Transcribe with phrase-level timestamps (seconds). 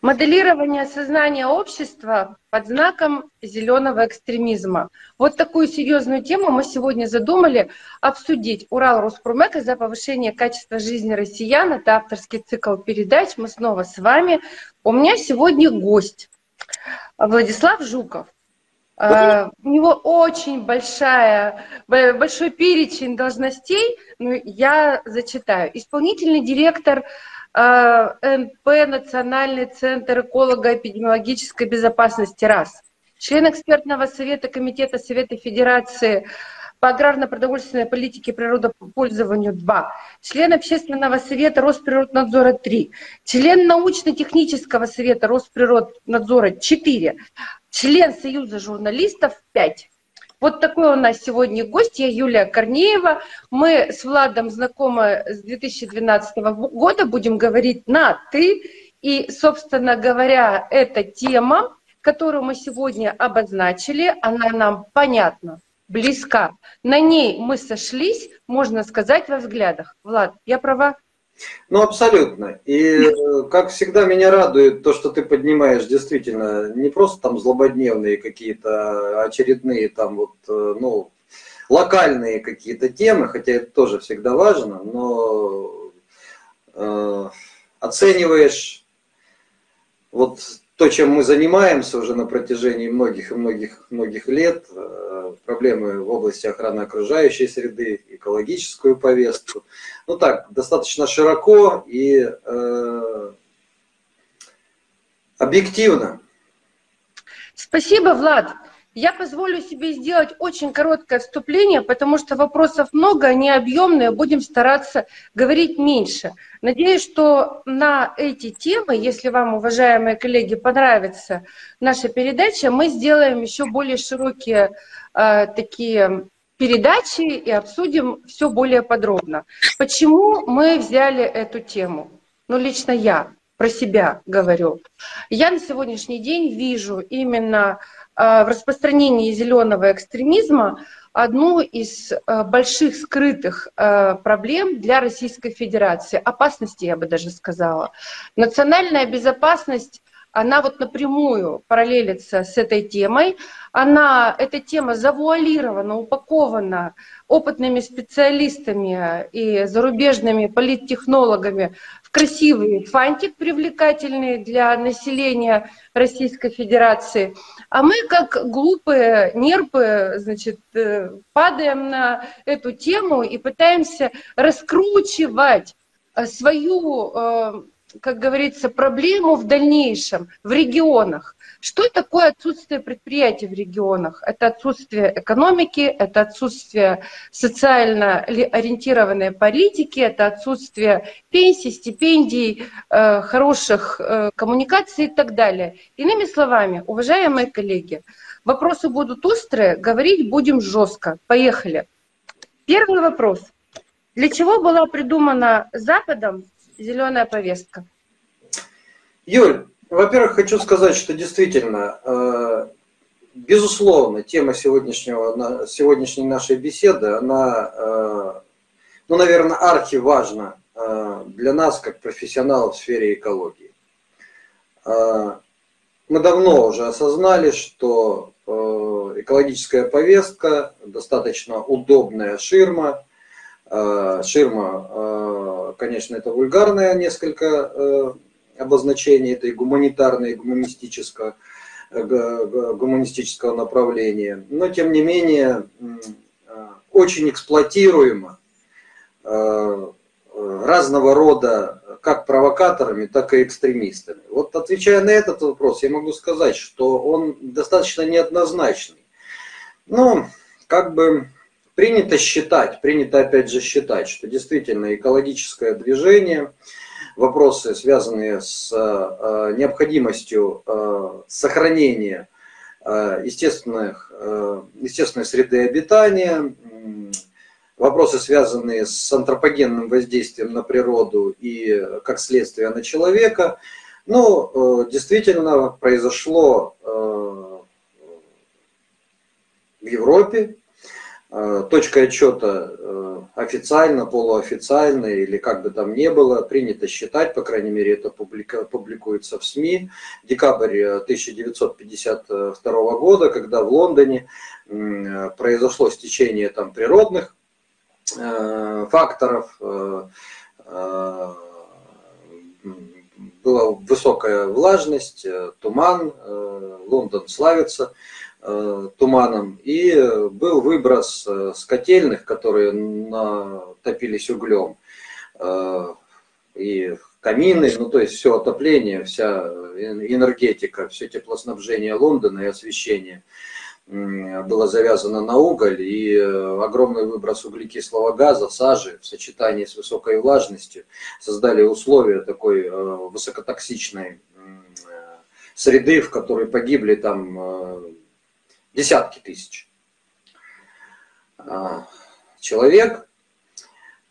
[0.00, 4.90] Моделирование сознания общества под знаком зеленого экстремизма.
[5.18, 7.70] Вот такую серьезную тему мы сегодня задумали
[8.00, 8.68] обсудить.
[8.70, 11.72] Урал Роспромека за повышение качества жизни россиян.
[11.72, 13.30] Это авторский цикл передач.
[13.38, 14.40] Мы снова с вами.
[14.84, 16.30] У меня сегодня гость
[17.18, 18.28] Владислав Жуков.
[19.00, 25.70] Uh, у него очень большая, большой перечень должностей, но я зачитаю.
[25.72, 27.04] Исполнительный директор
[27.58, 32.82] НП Национальный центр эколого-эпидемиологической безопасности РАС,
[33.18, 36.28] член экспертного совета Комитета Совета Федерации
[36.78, 42.92] по аграрно-продовольственной политике природопользованию 2, член общественного совета Росприроднадзора 3,
[43.24, 47.16] член научно-технического совета Росприроднадзора 4,
[47.70, 49.90] член Союза журналистов 5.
[50.40, 53.22] Вот такой у нас сегодня гость, я Юлия Корнеева.
[53.50, 58.62] Мы с Владом знакомы с 2012 года, будем говорить на «ты».
[59.02, 66.52] И, собственно говоря, эта тема, которую мы сегодня обозначили, она нам понятна, близка.
[66.84, 69.96] На ней мы сошлись, можно сказать, во взглядах.
[70.04, 70.96] Влад, я права?
[71.70, 72.60] Ну, абсолютно.
[72.64, 73.10] И,
[73.50, 79.88] как всегда, меня радует то, что ты поднимаешь действительно не просто там злободневные какие-то очередные
[79.88, 81.10] там вот, э, ну,
[81.68, 85.92] локальные какие-то темы, хотя это тоже всегда важно, но
[86.74, 87.28] э,
[87.80, 88.84] оцениваешь
[90.10, 90.40] вот
[90.78, 96.08] то, чем мы занимаемся уже на протяжении многих и многих многих лет, э, проблемы в
[96.08, 99.64] области охраны окружающей среды, экологическую повестку.
[100.06, 103.32] Ну так, достаточно широко и э,
[105.38, 106.20] объективно.
[107.56, 108.54] Спасибо, Влад.
[109.00, 115.06] Я позволю себе сделать очень короткое вступление, потому что вопросов много, они объемные, будем стараться
[115.34, 116.32] говорить меньше.
[116.62, 121.44] Надеюсь, что на эти темы, если вам, уважаемые коллеги, понравится
[121.78, 124.72] наша передача, мы сделаем еще более широкие
[125.14, 129.44] э, такие передачи и обсудим все более подробно.
[129.78, 132.10] Почему мы взяли эту тему?
[132.48, 134.80] Ну, лично я про себя говорю.
[135.30, 137.80] Я на сегодняшний день вижу именно
[138.18, 140.80] в распространении зеленого экстремизма
[141.12, 147.92] одну из э, больших скрытых э, проблем для Российской Федерации, опасности, я бы даже сказала.
[148.36, 150.02] Национальная безопасность
[150.32, 153.36] она вот напрямую параллелится с этой темой.
[153.72, 156.94] Она, эта тема завуалирована, упакована
[157.28, 161.74] опытными специалистами и зарубежными политтехнологами
[162.08, 167.34] в красивый фантик, привлекательный для населения Российской Федерации.
[167.68, 175.76] А мы, как глупые нерпы, значит, э, падаем на эту тему и пытаемся раскручивать
[176.14, 177.62] э, свою э,
[178.00, 181.36] как говорится, проблему в дальнейшем в регионах.
[181.60, 184.22] Что такое отсутствие предприятий в регионах?
[184.24, 187.02] Это отсутствие экономики, это отсутствие
[187.32, 195.78] социально ориентированной политики, это отсутствие пенсий, стипендий, э, хороших э, коммуникаций и так далее.
[195.96, 198.02] Иными словами, уважаемые коллеги,
[198.44, 201.18] вопросы будут острые, говорить будем жестко.
[201.26, 201.88] Поехали.
[202.66, 203.40] Первый вопрос.
[204.14, 206.44] Для чего была придумана Западом
[206.78, 207.84] зеленая повестка?
[209.26, 212.68] Юль, во-первых, хочу сказать, что действительно, э,
[213.34, 218.32] безусловно, тема сегодняшнего, сегодняшней нашей беседы, она, э,
[219.08, 223.72] ну, наверное, архиважна э, для нас, как профессионалов в сфере экологии.
[224.84, 233.04] Мы давно уже осознали, что экологическая повестка достаточно удобная ширма,
[233.68, 238.16] ширма конечно, это вульгарное несколько
[238.58, 241.36] обозначение этой гуманитарной, гуманистического,
[241.90, 248.38] э, гуманистического направления, но тем не менее э, очень эксплуатируемо
[249.24, 254.22] разного рода как провокаторами, так и экстремистами.
[254.30, 259.04] Вот отвечая на этот вопрос, я могу сказать, что он достаточно неоднозначный.
[259.86, 260.24] Ну,
[260.66, 261.28] как бы
[261.78, 266.52] Принято считать, принято опять же считать, что действительно экологическое движение,
[267.18, 272.28] вопросы, связанные с э, необходимостью э, сохранения
[272.84, 274.12] э, естественных,
[274.74, 276.54] естественной среды обитания,
[277.76, 283.58] вопросы, связанные с антропогенным воздействием на природу и, как следствие, на человека,
[284.06, 286.76] ну, действительно произошло
[289.80, 290.56] в Европе,
[291.30, 297.42] Э, точкой отчета э, официально, полуофициально или как бы там ни было, принято считать, по
[297.42, 299.90] крайней мере это публикуется в СМИ,
[300.24, 304.26] декабрь 1952 года, когда в Лондоне
[304.66, 307.36] произошло стечение там природных
[308.06, 309.54] факторов,
[313.44, 315.26] была высокая влажность,
[315.60, 316.14] туман,
[316.88, 317.84] Лондон славится.
[317.84, 317.94] Э,
[318.40, 319.92] туманом, и
[320.30, 322.72] был выброс э, с котельных, которые
[323.82, 324.76] топились углем,
[325.38, 325.94] э,
[326.54, 329.40] и камины, ну то есть все отопление, вся
[329.76, 333.22] энергетика, все теплоснабжение Лондона и освещение
[333.86, 340.84] было завязано на уголь, и огромный выброс углекислого газа, сажи в сочетании с высокой влажностью
[341.20, 344.20] создали условия такой высокотоксичной
[345.54, 347.97] среды, в которой погибли там
[348.78, 349.68] десятки тысяч
[351.36, 351.88] а,
[352.38, 353.08] человек.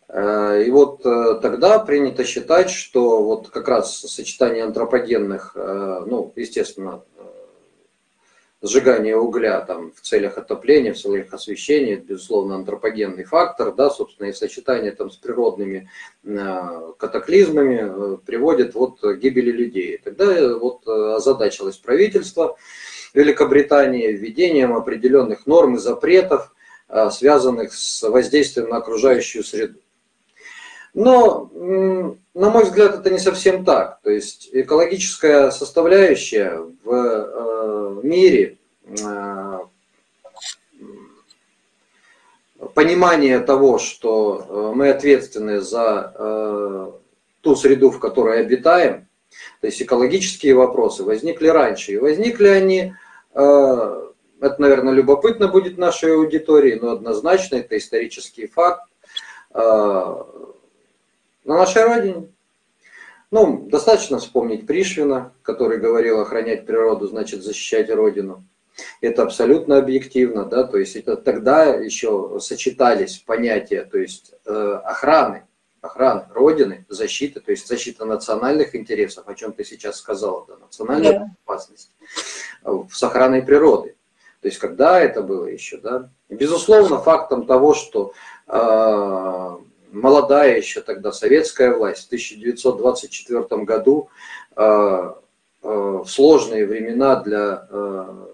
[0.10, 6.34] А, и вот э, тогда принято считать, что вот как раз сочетание антропогенных, э, ну,
[6.36, 7.22] естественно, э,
[8.62, 14.28] сжигание угля там, в целях отопления, в целях освещения, это, безусловно, антропогенный фактор, да, собственно,
[14.28, 15.90] и сочетание там, с природными
[16.24, 19.98] катаклизмами приводит вот к гибели людей.
[19.98, 22.58] Тогда вот озадачилось правительство,
[23.14, 26.54] Великобритании введением определенных норм и запретов,
[26.88, 29.80] а, связанных с воздействием на окружающую среду.
[30.94, 34.00] Но, на мой взгляд, это не совсем так.
[34.02, 39.60] То есть экологическая составляющая в э, мире, э,
[42.74, 46.98] понимание того, что мы ответственны за
[47.42, 49.07] ту среду, в которой обитаем,
[49.62, 51.94] то есть экологические вопросы возникли раньше.
[51.94, 52.94] И возникли они,
[53.34, 58.90] э, это, наверное, любопытно будет нашей аудитории, но однозначно это исторический факт
[59.54, 60.24] э, на
[61.46, 62.30] нашей родине.
[63.30, 68.46] Ну, достаточно вспомнить Пришвина, который говорил, охранять природу значит защищать Родину.
[69.02, 75.47] Это абсолютно объективно, да, то есть это тогда еще сочетались понятия, то есть э, охраны
[75.88, 81.14] охраны Родины, защиты, то есть защита национальных интересов, о чем ты сейчас сказала, да, национальная
[81.14, 81.26] yeah.
[81.26, 81.92] безопасность,
[82.92, 83.96] с охраной природы.
[84.42, 86.10] То есть когда это было еще, да?
[86.30, 88.14] Безусловно, фактом того, что
[88.48, 89.58] э,
[89.92, 94.10] молодая еще тогда советская власть в 1924 году
[94.56, 95.14] э, э,
[95.64, 98.26] в сложные времена для э,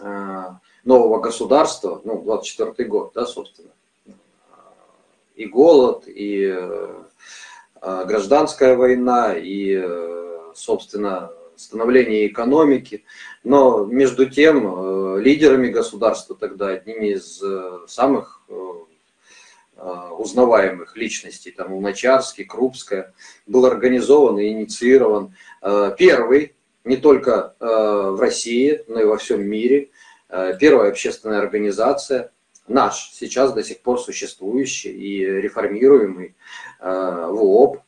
[0.00, 0.44] э,
[0.84, 3.70] нового государства, ну, 24 год, да, собственно,
[5.38, 7.02] и голод, и э,
[7.80, 13.04] а, гражданская война, и, э, собственно, становление экономики.
[13.44, 17.42] Но между тем э, лидерами государства тогда, одними из
[17.86, 18.34] самых
[20.18, 23.14] узнаваемых личностей, там Луначарский, Крупская,
[23.46, 25.36] был организован и инициирован
[25.96, 29.90] первый, не только в России, но и во всем мире,
[30.58, 32.32] первая общественная организация
[32.68, 36.34] наш, сейчас до сих пор существующий и реформируемый
[36.80, 37.80] э, ВООП,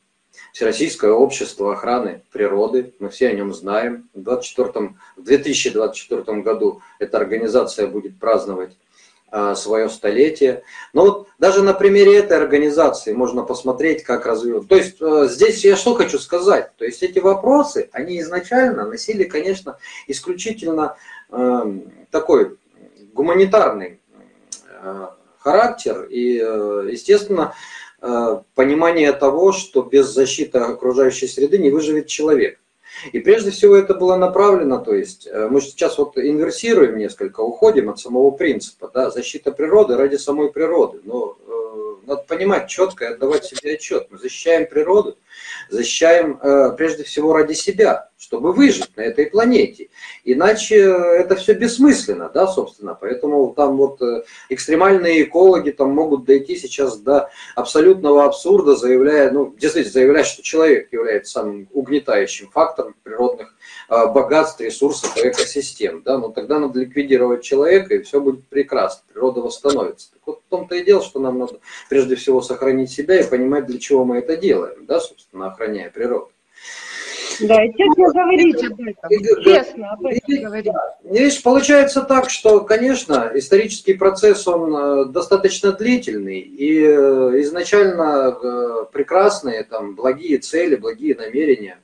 [0.53, 4.09] Всероссийское общество охраны природы, мы все о нем знаем.
[4.15, 8.77] В, 24, в 2024 году эта организация будет праздновать
[9.31, 10.63] э, свое столетие.
[10.93, 14.67] Но вот даже на примере этой организации можно посмотреть, как развивать.
[14.67, 16.75] То есть э, здесь я что хочу сказать.
[16.77, 20.97] То есть эти вопросы, они изначально носили, конечно, исключительно
[22.11, 22.57] такой
[23.13, 24.00] гуманитарный Э,
[25.39, 27.55] характер и, э, естественно,
[28.03, 32.59] э, понимание того, что без защиты окружающей среды не выживет человек.
[33.13, 38.01] И прежде всего это было направлено, то есть мы сейчас вот инверсируем несколько, уходим от
[38.01, 41.39] самого принципа, да, защита природы ради самой природы, но
[42.07, 44.07] надо понимать четко и отдавать себе отчет.
[44.11, 45.17] Мы защищаем природу,
[45.69, 49.89] защищаем э, прежде всего ради себя, чтобы выжить на этой планете.
[50.25, 52.95] Иначе это все бессмысленно, да, собственно.
[52.95, 59.55] Поэтому там вот э, экстремальные экологи там могут дойти сейчас до абсолютного абсурда, заявляя, ну,
[59.59, 63.55] действительно, заявляя, что человек является самым угнетающим фактором природных
[63.91, 66.03] богатств, ресурсов и экосистем.
[66.05, 66.17] Да?
[66.19, 70.13] Но тогда надо ликвидировать человека, и все будет прекрасно, природа восстановится.
[70.13, 73.67] Так вот в том-то и дело, что нам надо прежде всего сохранить себя и понимать,
[73.67, 76.31] для чего мы это делаем, да, собственно, охраняя природу.
[77.41, 79.43] Да, и честно говорить об этом.
[79.43, 80.73] Честно об этом говорить.
[81.05, 88.85] Видишь, получается так, что, конечно, исторический процесс, он э, достаточно длительный, и э, изначально э,
[88.93, 91.79] прекрасные, там, благие цели, благие намерения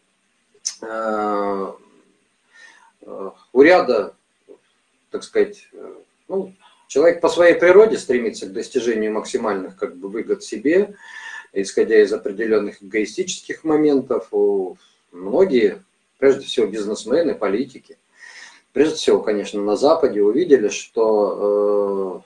[3.52, 4.14] у ряда,
[5.10, 5.68] так сказать,
[6.28, 6.54] ну,
[6.88, 10.94] Человек по своей природе стремится к достижению максимальных как бы, выгод себе,
[11.52, 14.30] исходя из определенных эгоистических моментов.
[15.10, 15.82] Многие,
[16.18, 17.98] прежде всего бизнесмены, политики,
[18.72, 22.22] прежде всего, конечно, на Западе увидели, что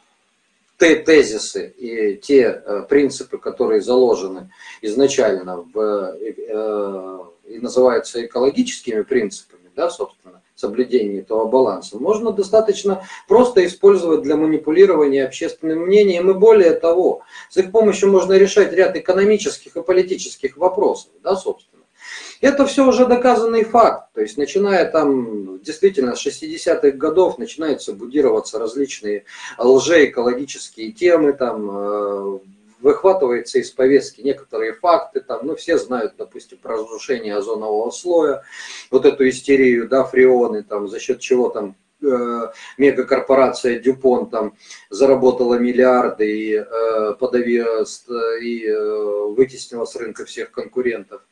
[0.78, 7.18] э, те тезисы и те э, принципы, которые заложены изначально в, э,
[7.48, 15.24] и называются экологическими принципами, да, собственно, соблюдение этого баланса, можно достаточно просто использовать для манипулирования
[15.24, 16.30] общественным мнением.
[16.30, 21.82] И более того, с их помощью можно решать ряд экономических и политических вопросов, да, собственно.
[22.40, 24.12] Это все уже доказанный факт.
[24.14, 29.24] То есть, начиная там, действительно, с 60-х годов начинаются будироваться различные
[29.58, 32.40] лжеэкологические темы, там,
[32.80, 38.42] выхватывается из повестки некоторые факты, там, ну, все знают, допустим, про разрушение озонового слоя,
[38.90, 44.54] вот эту истерию, да, фреоны, там, за счет чего там э, мегакорпорация Дюпон там
[44.88, 47.84] заработала миллиарды и, э, подавила,
[48.42, 51.22] и э, вытеснила с рынка всех конкурентов,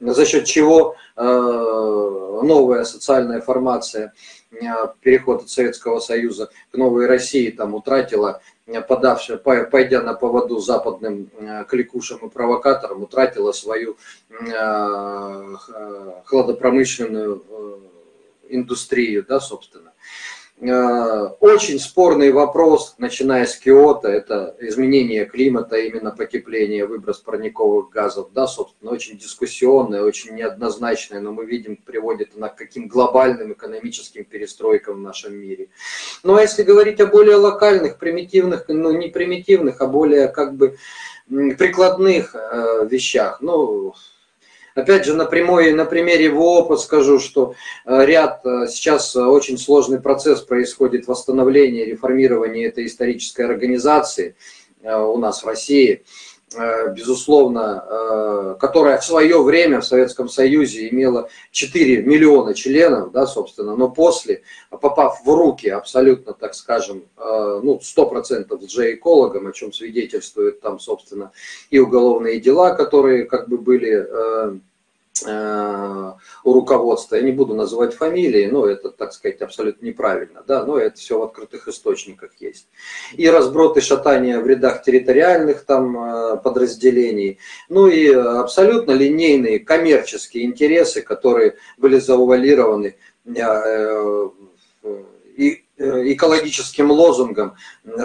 [0.00, 4.12] за счет чего э, новая социальная формация,
[4.50, 4.56] э,
[5.00, 8.40] переход от Советского Союза к новой России там утратила
[8.88, 13.96] подавшая, пойдя на поводу западным э, кликушам и провокаторам, утратила свою
[14.30, 15.54] э,
[16.24, 17.76] хладопромышленную э,
[18.48, 19.92] индустрию, да, собственно.
[20.60, 28.28] Э, очень спорный вопрос, начиная с Киота, это изменение климата, именно потепление, выброс парниковых газов,
[28.32, 34.24] да, собственно, очень дискуссионное, очень неоднозначное, но мы видим, приводит она к каким глобальным экономическим
[34.24, 35.70] перестройкам в нашем мире.
[36.22, 40.76] Ну а если говорить о более локальных, примитивных, ну не примитивных, а более как бы
[41.28, 43.94] прикладных э, вещах, ну,
[44.74, 47.54] Опять же, на, прямой, на примере ВОПа скажу, что
[47.86, 54.34] э, ряд, э, сейчас очень сложный процесс происходит восстановления, реформирования этой исторической организации
[54.82, 56.33] э, у нас в России– Э,
[56.96, 63.76] безусловно, э, которая в свое время в Советском Союзе имела 4 миллиона членов, да, собственно,
[63.76, 70.60] но после, попав в руки абсолютно, так скажем, э, ну, 100% лжеэкологам, о чем свидетельствуют
[70.60, 71.32] там, собственно,
[71.70, 74.56] и уголовные дела, которые как бы были Э,
[75.22, 80.76] у руководства, я не буду называть фамилии, но это, так сказать, абсолютно неправильно, да, но
[80.76, 82.66] это все в открытых источниках есть.
[83.12, 91.00] И разброты шатания в рядах территориальных там э, подразделений, ну и абсолютно линейные коммерческие интересы,
[91.00, 94.28] которые были заувалированы э,
[95.36, 97.56] и Э, экологическим лозунгом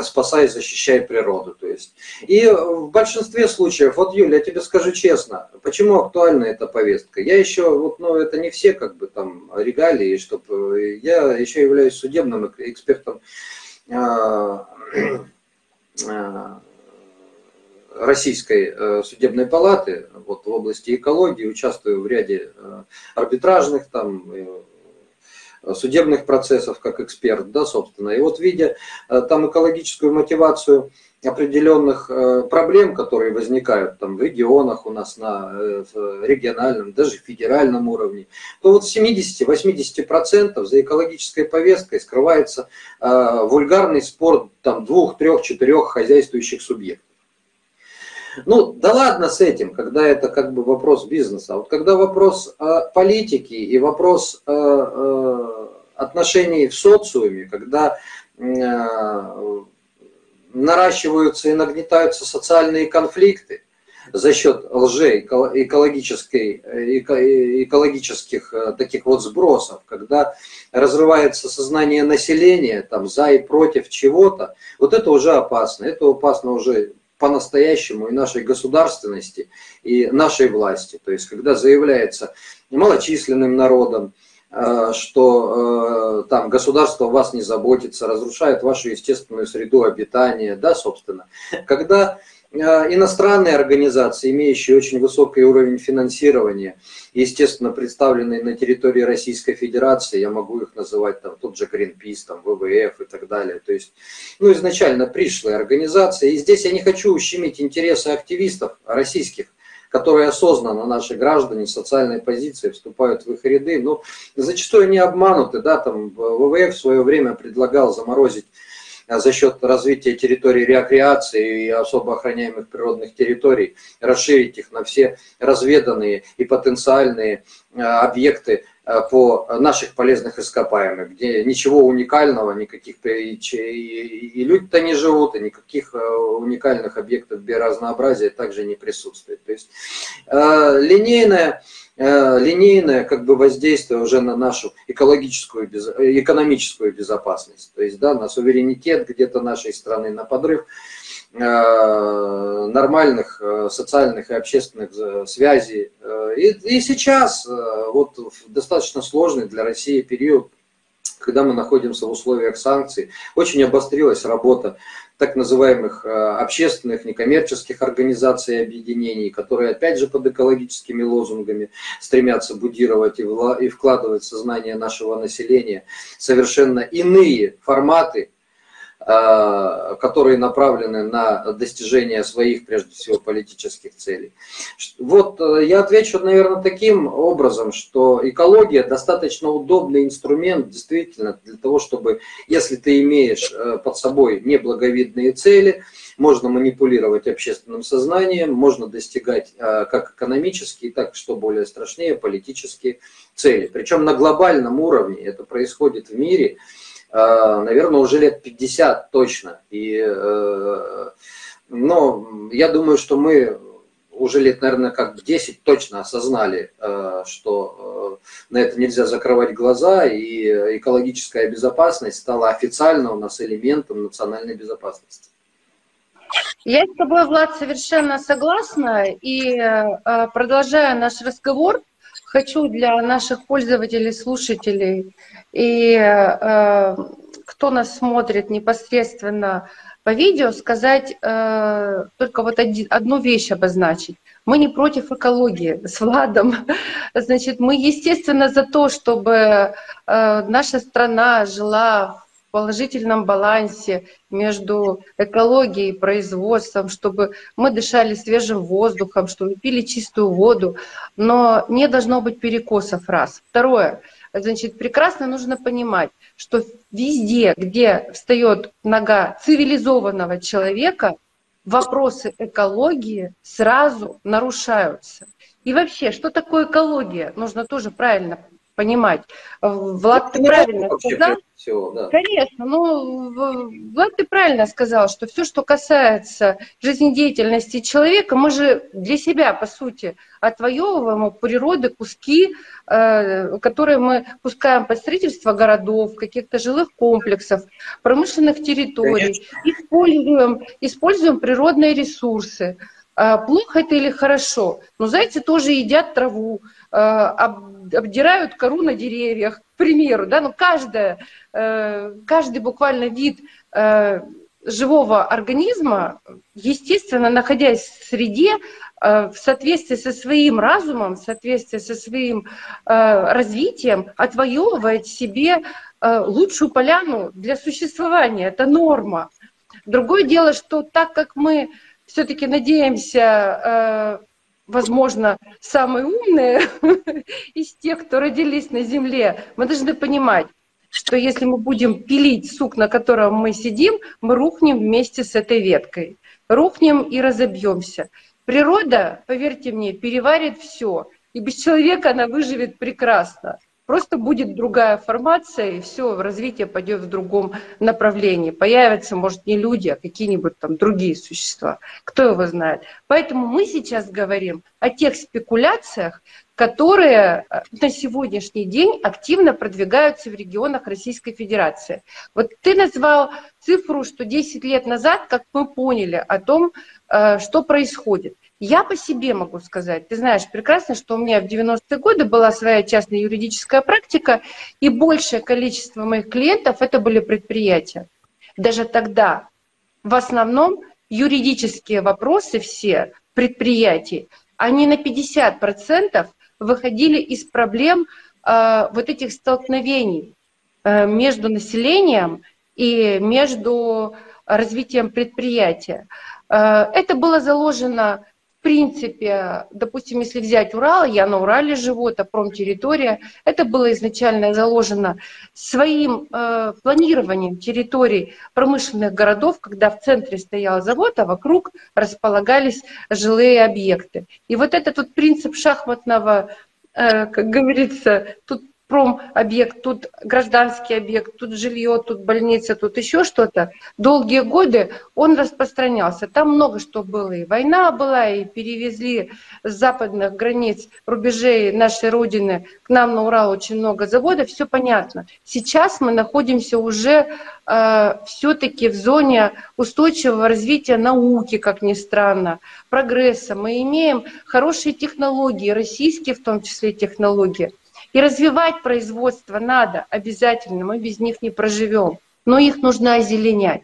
[0.03, 1.55] «спасай, защищай природу».
[1.59, 1.93] То есть.
[2.21, 7.21] И в большинстве случаев, вот, Юля, я тебе скажу честно, почему актуальна эта повестка?
[7.21, 11.95] Я еще, вот, ну, это не все как бы там регалии, чтобы я еще являюсь
[11.95, 13.21] судебным экспертом
[13.91, 14.67] а,
[16.07, 16.61] а,
[17.95, 22.83] Российской э, судебной палаты вот, в области экологии, участвую в ряде э,
[23.15, 24.31] арбитражных там
[25.73, 28.09] судебных процессов как эксперт, да, собственно.
[28.09, 28.75] И вот видя
[29.09, 30.91] э, там экологическую мотивацию
[31.23, 35.83] определенных э, проблем, которые возникают там в регионах у нас на э,
[36.23, 38.27] региональном, даже федеральном уровне,
[38.61, 47.08] то вот 70-80% за экологической повесткой скрывается вульгарный спор там двух, трех, четырех хозяйствующих субъектов.
[48.45, 51.53] Ну, да ладно с этим, когда это как бы вопрос бизнеса.
[51.53, 57.97] А вот когда вопрос э, политики и вопрос э, э, отношений в социуме, когда
[58.37, 59.63] э,
[60.53, 63.63] наращиваются и нагнетаются социальные конфликты
[64.13, 66.63] за счет лжи экологической,
[67.63, 70.35] экологических э, таких вот сбросов, когда
[70.71, 75.85] разрывается сознание населения там, за и против чего-то, вот это уже опасно.
[75.85, 79.49] Это опасно уже по-настоящему и нашей государственности,
[79.83, 80.99] и нашей власти.
[81.03, 82.33] То есть, когда заявляется
[82.71, 84.13] малочисленным народом,
[84.51, 90.73] э, что э, там государство о вас не заботится, разрушает вашу естественную среду обитания, да,
[90.73, 91.27] собственно.
[91.67, 92.19] Когда
[92.51, 96.79] иностранные организации, имеющие очень высокий уровень финансирования,
[97.13, 102.41] естественно, представленные на территории Российской Федерации, я могу их называть там тот же Greenpeace, там
[102.43, 103.59] ВВФ и так далее.
[103.63, 103.93] То есть,
[104.39, 106.33] ну, изначально пришлые организации.
[106.33, 109.47] И здесь я не хочу ущемить интересы активистов российских,
[109.89, 114.01] которые осознанно наши граждане социальной позиции вступают в их ряды, но
[114.35, 118.68] зачастую они обмануты, да, там ВВФ в свое время предлагал заморозить а
[119.17, 126.23] за счет развития территорий рекреации и особо охраняемых природных территорий, расширить их на все разведанные
[126.37, 127.43] и потенциальные
[127.75, 128.65] а, объекты
[129.11, 136.97] по наших полезных ископаемых, где ничего уникального, никаких и, люди-то не живут, и никаких уникальных
[136.97, 139.43] объектов биоразнообразия также не присутствует.
[139.43, 139.69] То есть
[140.25, 141.61] линейная
[141.99, 149.07] линейное как бы воздействие уже на нашу экологическую, экономическую безопасность, то есть да, на суверенитет
[149.07, 150.65] где-то нашей страны, на подрыв
[151.31, 155.91] Э, нормальных э, социальных и общественных э, связей.
[156.35, 160.51] И, и сейчас, вот в достаточно сложный для России период,
[161.19, 164.77] когда мы находимся в условиях санкций, очень обострилась работа
[165.17, 173.19] так называемых общественных, некоммерческих организаций и объединений, которые опять же под экологическими лозунгами стремятся будировать
[173.19, 175.83] и вкладывать в сознание нашего населения.
[176.17, 178.38] Совершенно иные форматы Э,
[178.99, 184.33] которые направлены на достижение своих, прежде всего, политических целей.
[184.97, 191.79] Вот э, я отвечу, наверное, таким образом, что экология достаточно удобный инструмент, действительно, для того,
[191.79, 195.81] чтобы, если ты имеешь э, под собой неблаговидные цели,
[196.17, 202.99] можно манипулировать общественным сознанием, можно достигать как экономические, так, что более страшнее, политические
[203.35, 203.67] цели.
[203.67, 206.78] Причем на глобальном уровне это происходит в мире, Э,
[207.11, 209.61] наверное, уже лет 50 точно.
[209.69, 211.09] И, э,
[211.69, 213.59] но я думаю, что мы
[214.11, 220.77] уже лет, наверное, как 10 точно осознали, э, что на это нельзя закрывать глаза, и
[220.77, 225.29] экологическая безопасность стала официально у нас элементом национальной безопасности.
[226.65, 229.05] Я с тобой, Влад, совершенно согласна.
[229.09, 229.57] И
[230.33, 231.81] продолжая наш разговор,
[232.29, 235.15] хочу для наших пользователей, слушателей
[235.51, 236.95] и э,
[237.45, 239.67] кто нас смотрит непосредственно
[240.03, 244.15] по видео, сказать э, только вот один, одну вещь обозначить.
[244.45, 246.55] Мы не против экологии с Владом.
[247.15, 255.97] Значит, мы, естественно, за то, чтобы э, наша страна жила положительном балансе между экологией и
[255.97, 260.75] производством, чтобы мы дышали свежим воздухом, чтобы пили чистую воду.
[261.15, 263.41] Но не должно быть перекосов раз.
[263.49, 264.01] Второе–
[264.33, 271.15] Значит, прекрасно нужно понимать, что везде, где встает нога цивилизованного человека,
[271.65, 275.25] вопросы экологии сразу нарушаются.
[275.63, 278.39] И вообще, что такое экология, нужно тоже правильно
[278.79, 279.23] понимать.
[279.61, 282.07] Влад, ты правильно сказал всего, да.
[282.07, 289.17] Конечно, ну, Влад, ты правильно сказал, что все, что касается жизнедеятельности человека, мы же для
[289.17, 292.55] себя, по сути, отвоевываем у природы куски,
[292.87, 297.63] э, которые мы пускаем под строительство городов, каких-то жилых комплексов,
[298.01, 302.77] промышленных территорий, используем, используем природные ресурсы.
[303.21, 304.79] А плохо это или хорошо?
[304.97, 311.19] Но зайцы тоже едят траву, э, обдирают кору на деревьях, к примеру, да, но каждая,
[311.53, 313.39] э, каждый буквально вид
[313.73, 314.21] э,
[314.65, 316.19] живого организма,
[316.53, 318.57] естественно, находясь в среде,
[319.01, 322.45] в соответствии со своим разумом, в соответствии со своим
[322.83, 325.63] развитием, отвоевывает себе
[326.01, 328.47] лучшую поляну для существования.
[328.47, 329.29] Это норма.
[329.85, 331.69] Другое дело, что так как мы
[332.05, 334.25] все-таки надеемся, э,
[334.69, 336.61] возможно, самые умные
[337.53, 340.47] из тех, кто родились на Земле, мы должны понимать,
[340.89, 345.61] что если мы будем пилить сук, на котором мы сидим, мы рухнем вместе с этой
[345.61, 346.17] веткой.
[346.47, 348.09] Рухнем и разобьемся.
[348.45, 351.09] Природа, поверьте мне, переварит все.
[351.33, 353.59] И без человека она выживет прекрасно.
[353.89, 358.51] Просто будет другая формация, и все, развитие пойдет в другом направлении.
[358.51, 361.79] Появятся, может, не люди, а какие-нибудь там другие существа.
[362.03, 362.83] Кто его знает.
[363.07, 366.21] Поэтому мы сейчас говорим о тех спекуляциях,
[366.53, 372.03] которые э, на сегодняшний день активно продвигаются в регионах Российской Федерации.
[372.35, 376.73] Вот ты назвал цифру, что 10 лет назад, как мы поняли о том,
[377.07, 378.35] э, что происходит.
[378.59, 382.51] Я по себе могу сказать, ты знаешь прекрасно, что у меня в 90-е годы была
[382.51, 384.41] своя частная юридическая практика,
[384.81, 388.09] и большее количество моих клиентов это были предприятия.
[388.57, 389.47] Даже тогда
[390.03, 396.27] в основном юридические вопросы все предприятий, они на 50%
[396.59, 398.07] выходили из проблем
[398.45, 400.33] э, вот этих столкновений
[400.83, 402.43] э, между населением
[402.75, 406.09] и между развитием предприятия.
[406.49, 408.25] Э, это было заложено
[408.59, 414.53] в принципе, допустим, если взять Урал, я на Урале живу, это промтерритория, это было изначально
[414.53, 415.17] заложено
[415.53, 423.63] своим э, планированием территорий промышленных городов, когда в центре стоял завод, а вокруг располагались жилые
[423.63, 424.25] объекты.
[424.49, 426.49] И вот этот вот принцип шахматного,
[426.93, 433.71] э, как говорится, тут промобъект, тут гражданский объект, тут жилье, тут больница, тут еще что-то.
[433.97, 436.27] Долгие годы он распространялся.
[436.27, 437.31] Там много что было.
[437.31, 439.31] И война была, и перевезли
[439.63, 444.49] с западных границ рубежей нашей Родины к нам на Урал очень много заводов.
[444.49, 445.27] Все понятно.
[445.43, 453.53] Сейчас мы находимся уже э, все-таки в зоне устойчивого развития науки, как ни странно, прогресса.
[453.53, 457.71] Мы имеем хорошие технологии, российские в том числе технологии.
[458.13, 462.17] И развивать производство надо обязательно, мы без них не проживем.
[462.45, 463.83] Но их нужно озеленять.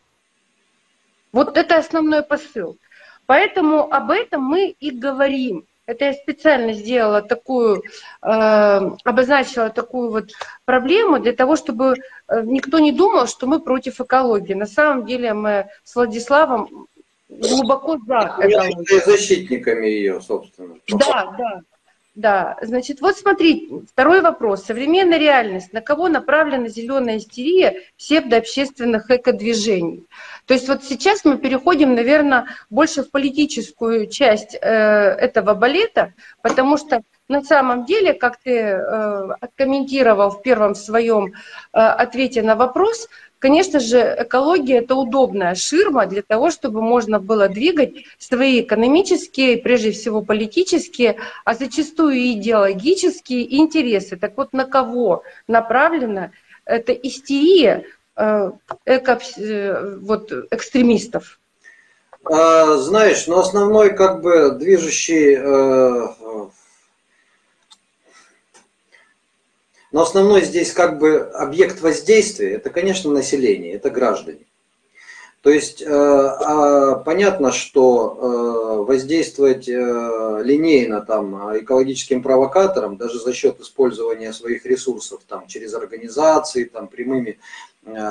[1.32, 2.78] Вот это основной посыл.
[3.26, 5.66] Поэтому об этом мы и говорим.
[5.88, 7.84] Это я специально сделала такую,
[8.22, 10.32] э, обозначила такую вот
[10.66, 11.94] проблему для того, чтобы
[12.28, 14.56] э, никто не думал, что мы против экологии.
[14.56, 16.88] На самом деле мы с Владиславом
[17.30, 19.06] глубоко за экологию.
[19.06, 20.76] защитниками ее, собственно.
[20.88, 21.62] Да, да.
[22.16, 24.64] Да, значит, вот смотрите, второй вопрос.
[24.64, 25.74] Современная реальность.
[25.74, 30.06] На кого направлена зеленая истерия псевдообщественных экодвижений?
[30.46, 36.78] То есть вот сейчас мы переходим, наверное, больше в политическую часть э, этого балета, потому
[36.78, 43.10] что на самом деле, как ты э, откомментировал в первом своем э, ответе на вопрос,
[43.46, 49.92] Конечно же, экология– это удобная ширма для того, чтобы можно было двигать свои экономические, прежде
[49.92, 54.18] всего политические, а зачастую и идеологические интересы.
[54.18, 56.32] Так вот, на кого направлена
[56.66, 58.52] эта истерия э,
[58.88, 61.40] эко, э, вот, экстремистов?
[62.24, 66.50] А, знаешь, но ну, основной как бы движущий э,
[69.96, 74.42] Но основной здесь как бы объект воздействия, это, конечно, население, это граждане.
[75.40, 83.32] То есть э, а, понятно, что э, воздействовать э, линейно там, экологическим провокаторам, даже за
[83.32, 87.40] счет использования своих ресурсов там, через организации, там, прямыми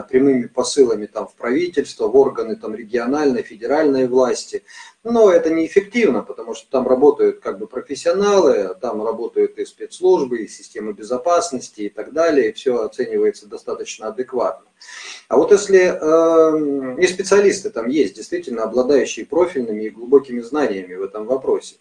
[0.09, 4.63] прямыми посылами там, в правительство, в органы там, региональной, федеральной власти.
[5.05, 10.49] Но это неэффективно, потому что там работают как бы профессионалы, там работают и спецслужбы, и
[10.49, 14.67] системы безопасности и так далее, и все оценивается достаточно адекватно.
[15.29, 21.03] А вот если э, и специалисты там есть, действительно обладающие профильными и глубокими знаниями в
[21.03, 21.77] этом вопросе.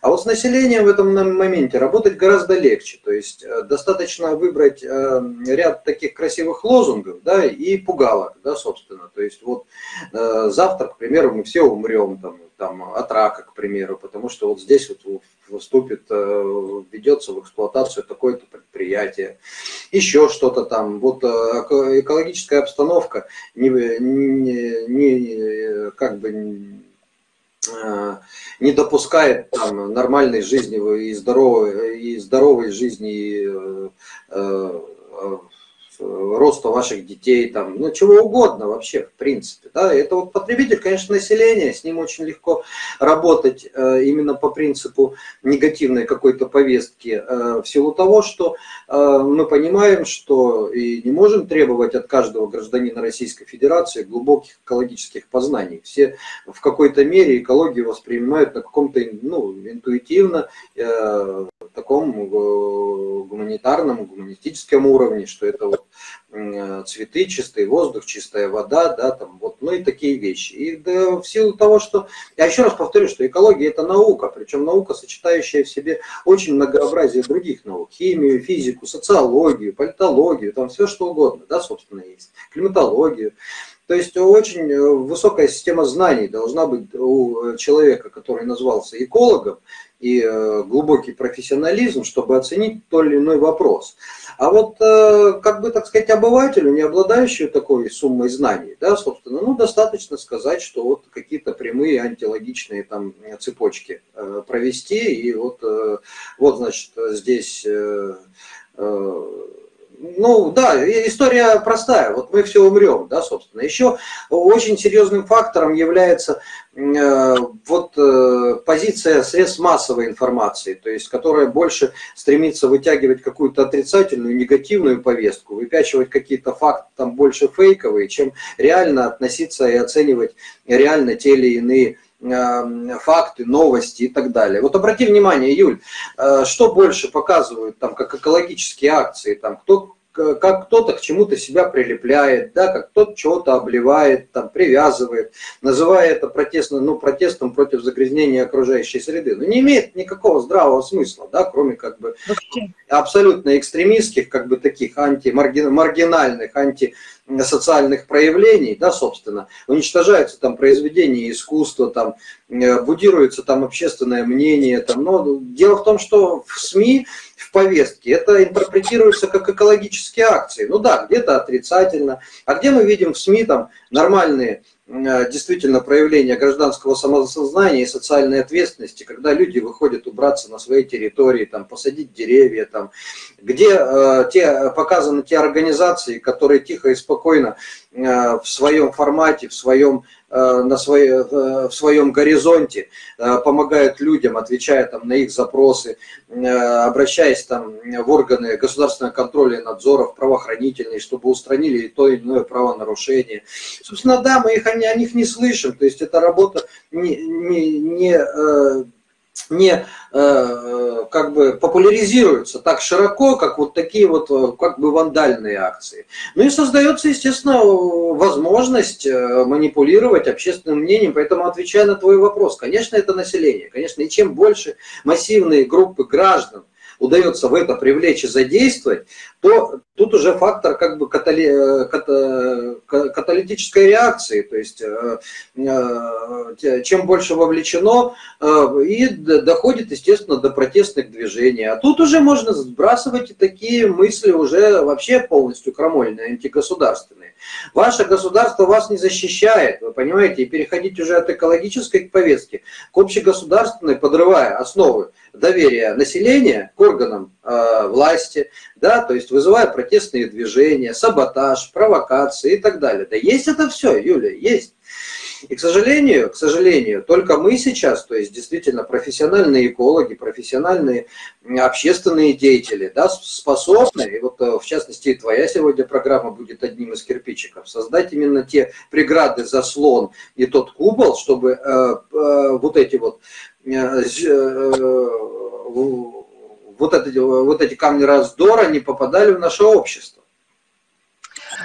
[0.00, 3.00] А вот с населением в этом моменте работать гораздо легче.
[3.04, 9.10] То есть э, достаточно выбрать э, ряд таких красивых лозунгов да, и пугалок, да, собственно.
[9.14, 9.66] То есть вот
[10.12, 14.48] э, завтра, к примеру, мы все умрем там, там, от рака, к примеру, потому что
[14.48, 15.22] вот здесь вот
[15.60, 19.38] вступит, э, введется в эксплуатацию такое-то предприятие,
[19.92, 21.00] еще что-то там.
[21.00, 26.80] Вот э, экологическая обстановка не, не, не как бы
[27.68, 28.16] э,
[28.60, 33.90] не допускает там, нормальной жизни и здоровой, и здоровой жизни и,
[36.00, 39.70] роста ваших детей, там, ну, чего угодно вообще, в принципе.
[39.72, 39.92] Да?
[39.92, 42.64] Это вот потребитель, конечно, население, с ним очень легко
[42.98, 48.56] работать э, именно по принципу негативной какой-то повестки, э, в силу того, что
[48.88, 55.28] э, мы понимаем, что и не можем требовать от каждого гражданина Российской Федерации глубоких экологических
[55.28, 55.80] познаний.
[55.84, 64.86] Все в какой-то мере экологию воспринимают на каком-то ну, интуитивно, э, таком э, гуманитарном, гуманистическом
[64.86, 65.84] уровне, что это вот
[66.86, 70.52] цветы, чистый воздух, чистая вода, да, там вот, ну и такие вещи.
[70.52, 74.64] И да, в силу того, что, я еще раз повторю, что экология это наука, причем
[74.64, 81.10] наука, сочетающая в себе очень многообразие других наук, химию, физику, социологию, политологию, там все что
[81.10, 83.32] угодно, да, собственно, есть, климатологию.
[83.86, 89.58] То есть очень э, высокая система знаний должна быть у человека, который назвался экологом,
[90.04, 93.96] и э, глубокий профессионализм, чтобы оценить тот или иной вопрос.
[94.36, 99.40] А вот, э, как бы, так сказать, обывателю, не обладающему такой суммой знаний, да, собственно,
[99.40, 105.62] ну, достаточно сказать, что вот какие-то прямые антилогичные там цепочки э, провести, и вот,
[106.38, 107.66] вот значит, здесь
[110.16, 112.12] ну да, история простая.
[112.12, 113.62] Вот мы все умрем, да, собственно.
[113.62, 113.96] Еще
[114.28, 116.42] очень серьезным фактором является
[116.74, 117.36] э,
[117.66, 125.02] вот э, позиция средств массовой информации, то есть которая больше стремится вытягивать какую-то отрицательную, негативную
[125.02, 130.34] повестку, выпячивать какие-то факты там больше фейковые, чем реально относиться и оценивать
[130.66, 134.62] реально те или иные Эм, факты, новости и так далее.
[134.62, 135.80] Вот обрати внимание, Юль,
[136.16, 141.64] э, что больше показывают там как экологические акции, там кто как кто-то к чему-то себя
[141.64, 148.44] прилепляет, да, как кто-то чего-то обливает, там, привязывает, называя это протестом, ну, протестом против загрязнения
[148.44, 149.34] окружающей среды.
[149.34, 152.14] Но не имеет никакого здравого смысла, да, кроме как бы
[152.88, 162.14] абсолютно экстремистских, как бы таких антимаргинальных, антисоциальных проявлений, да, собственно, уничтожаются там произведения искусства, там,
[162.50, 167.06] э, будируется там общественное мнение, там, но дело в том, что в СМИ
[167.54, 170.66] повестке, это интерпретируется как экологические акции.
[170.66, 176.94] Ну да, где-то отрицательно, а где мы видим в СМИ там нормальные действительно проявления гражданского
[176.94, 182.90] самосознания и социальной ответственности, когда люди выходят убраться на своей территории, там, посадить деревья, там,
[183.40, 187.56] где э, те, показаны те организации, которые тихо и спокойно
[187.92, 188.02] э,
[188.38, 194.36] в своем формате, в своем Э, на своей, э, в своем горизонте, э, помогают людям,
[194.36, 195.96] отвечая там, на их запросы,
[196.28, 202.42] обращаясь там, в органы государственного контроля и надзора, в правоохранительные, чтобы устранили то или иное
[202.42, 203.44] правонарушение.
[203.84, 208.84] Собственно, да, мы их, о них не слышим, то есть эта работа не, не, не
[209.50, 215.58] не э, как бы популяризируются так широко, как вот такие вот э, как бы вандальные
[215.58, 216.06] акции.
[216.34, 222.96] Ну и создается, естественно, возможность э, манипулировать общественным мнением, поэтому отвечая на твой вопрос, конечно,
[222.96, 226.64] это население, конечно, и чем больше массивные группы граждан
[227.04, 229.06] удается в это привлечь и задействовать,
[229.40, 235.18] то тут уже фактор как бы катали, э, ката, каталитической реакции, то есть э,
[235.56, 241.64] э, чем больше вовлечено, и доходит, естественно, до протестных движений.
[241.64, 247.34] А тут уже можно сбрасывать и такие мысли уже вообще полностью крамольные, антигосударственные.
[247.74, 252.62] Ваше государство вас не защищает, вы понимаете, и переходить уже от экологической повестки
[252.92, 260.26] к общегосударственной, подрывая основы доверия населения к органам э, власти, да, то есть вызывая протестные
[260.26, 263.06] движения, саботаж, провокации и так далее.
[263.08, 264.74] Да есть это все, Юля, есть.
[265.48, 271.06] И, к сожалению, к сожалению, только мы сейчас, то есть действительно профессиональные экологи, профессиональные
[271.58, 276.92] общественные деятели, да, способны, и вот э, в частности и твоя сегодня программа будет одним
[276.92, 282.96] из кирпичиков, создать именно те преграды, заслон и тот купол, чтобы э, э, вот эти
[282.96, 283.20] вот
[286.78, 290.22] вот эти, вот эти камни раздора не попадали в наше общество.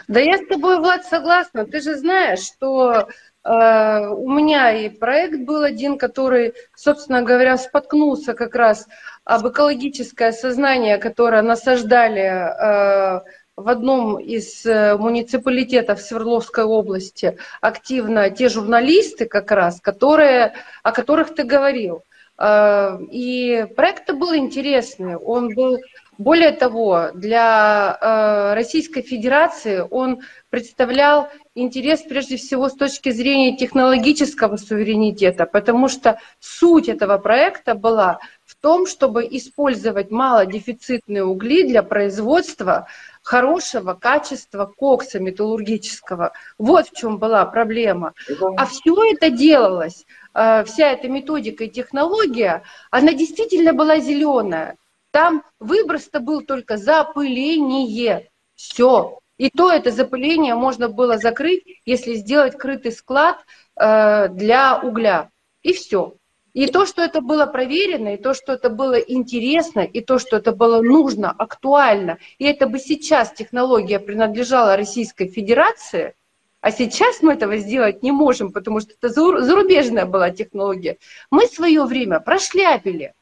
[0.07, 1.65] Да я с тобой, Влад, согласна.
[1.65, 3.07] Ты же знаешь, что
[3.43, 8.87] э, у меня и проект был один, который, собственно говоря, споткнулся как раз
[9.23, 13.21] об экологическое сознание, которое насаждали э,
[13.59, 21.35] в одном из э, муниципалитетов Свердловской области активно те журналисты как раз, которые, о которых
[21.35, 22.03] ты говорил.
[22.37, 25.77] Э, и проект был интересный, он был,
[26.17, 34.55] более того, для э, Российской Федерации он представлял интерес прежде всего с точки зрения технологического
[34.55, 42.87] суверенитета, потому что суть этого проекта была в том, чтобы использовать малодефицитные угли для производства
[43.29, 46.31] хорошего качества кокса металлургического.
[46.57, 48.13] Вот в чем была проблема.
[48.57, 54.77] А все это делалось Э, вся эта методика и технология, она действительно была зеленая.
[55.11, 58.29] Там выброс-то был только запыление.
[58.55, 59.19] Все.
[59.37, 63.37] И то это запыление можно было закрыть, если сделать крытый склад
[63.75, 65.29] э, для угля.
[65.61, 66.15] И все.
[66.53, 70.37] И то, что это было проверено, и то, что это было интересно, и то, что
[70.37, 76.15] это было нужно, актуально, и это бы сейчас технология принадлежала Российской Федерации,
[76.61, 80.97] а сейчас мы этого сделать не можем, потому что это зарубежная была технология.
[81.31, 83.13] Мы свое время прошляпили.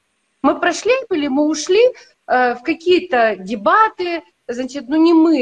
[0.41, 1.81] Мы прошляпили, мы ушли
[2.27, 5.37] э, в какие-то дебаты, значит, ну не мы,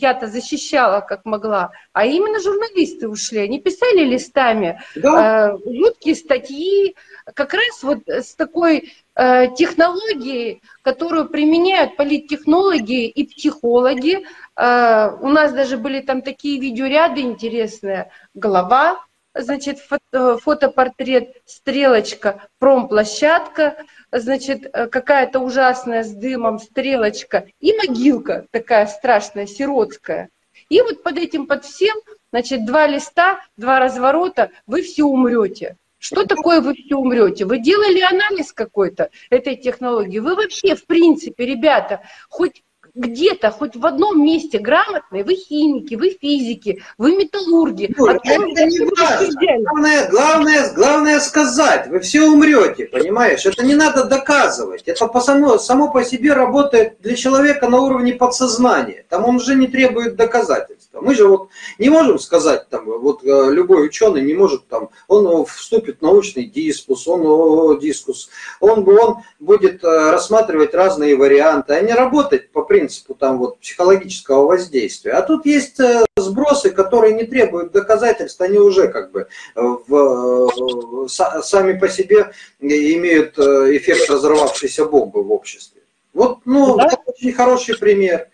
[0.00, 3.38] я-то защищала как могла, а именно журналисты ушли.
[3.38, 5.52] Они писали листами да.
[5.52, 6.96] э, жуткие статьи,
[7.34, 14.26] как раз вот с такой э, технологией, которую применяют политтехнологи и психологи.
[14.56, 18.10] Э, у нас даже были там такие видеоряды интересные.
[18.34, 18.98] Голова,
[19.38, 23.76] значит, фото, э, фотопортрет, стрелочка, промплощадка,
[24.12, 30.28] значит, э, какая-то ужасная с дымом стрелочка и могилка такая страшная, сиротская.
[30.68, 31.96] И вот под этим, под всем,
[32.32, 35.76] значит, два листа, два разворота, вы все умрете.
[35.98, 37.44] Что такое вы все умрете?
[37.44, 40.20] Вы делали анализ какой-то этой технологии?
[40.20, 42.62] Вы вообще, в принципе, ребята, хоть
[42.98, 47.94] где-то, хоть в одном месте грамотные, вы химики, вы физики, вы металлурги.
[47.96, 49.28] Юля, это не важно.
[49.62, 53.46] Главное, главное, главное сказать, вы все умрете, понимаешь?
[53.46, 54.82] Это не надо доказывать.
[54.86, 59.04] Это по само, само по себе работает для человека на уровне подсознания.
[59.08, 61.00] Там он уже не требует доказательства.
[61.00, 65.44] Мы же вот не можем сказать, там, вот э, любой ученый не может, там, он
[65.46, 68.30] вступит в научный дискус, он дискус,
[68.60, 72.87] он, он будет э, рассматривать разные варианты, а не работать по принципу
[73.18, 75.12] там вот психологического воздействия.
[75.12, 81.78] А тут есть э, сбросы, которые не требуют доказательств, они уже как бы в, сами
[81.78, 85.77] по себе имеют эффект разорвавшейся бомбы в обществе.
[86.18, 86.90] Вот, ну, да?
[87.06, 88.26] очень хороший пример.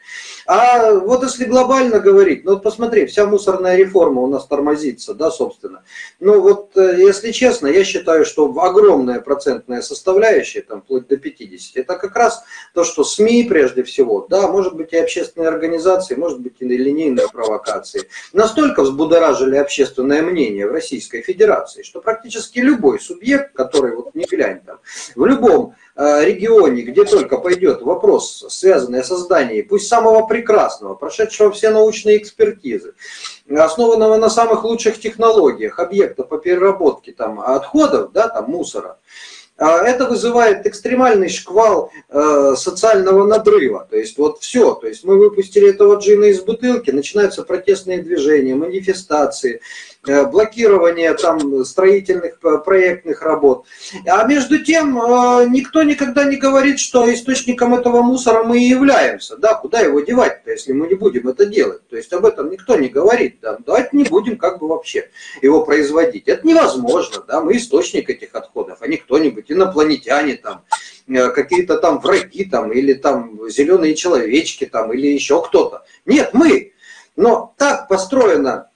[0.47, 5.31] А вот если глобально говорить, ну вот посмотри, вся мусорная реформа у нас тормозится, да,
[5.31, 5.85] собственно.
[6.19, 11.77] Ну вот, э, если честно, я считаю, что огромная процентная составляющая, там, вплоть до 50,
[11.77, 12.43] это как раз
[12.73, 17.29] то, что СМИ прежде всего, да, может быть и общественные организации, может быть и линейные
[17.29, 24.25] провокации, настолько взбудоражили общественное мнение в Российской Федерации, что практически любой субъект, который, вот не
[24.25, 24.79] глянь там,
[25.15, 31.71] в любом регионе, где только пойдет вопрос, связанный о создании, пусть самого прекрасного, прошедшего все
[31.71, 32.95] научные экспертизы,
[33.49, 38.99] основанного на самых лучших технологиях, объекта по переработке там, отходов, да, там, мусора,
[39.57, 43.87] а это вызывает экстремальный шквал э, социального надрыва.
[43.89, 44.75] То есть вот все.
[44.75, 49.61] То есть мы выпустили этого джина из бутылки, начинаются протестные движения, манифестации, Э,
[50.05, 53.67] блокирование там строительных э, проектных работ.
[54.07, 59.37] А между тем э, никто никогда не говорит, что источником этого мусора мы и являемся.
[59.37, 61.87] Да, куда его девать-то, если мы не будем это делать?
[61.89, 63.39] То есть об этом никто не говорит.
[63.41, 63.59] Да.
[63.65, 65.11] Давайте не будем как бы вообще
[65.43, 66.29] его производить.
[66.29, 67.23] Это невозможно.
[67.27, 67.41] Да.
[67.41, 70.65] Мы источник этих отходов, а не кто-нибудь, инопланетяне там,
[71.07, 75.85] какие-то там враги там, или там зеленые человечки там, или еще кто-то.
[76.07, 76.73] Нет, мы.
[77.17, 78.71] Но так построена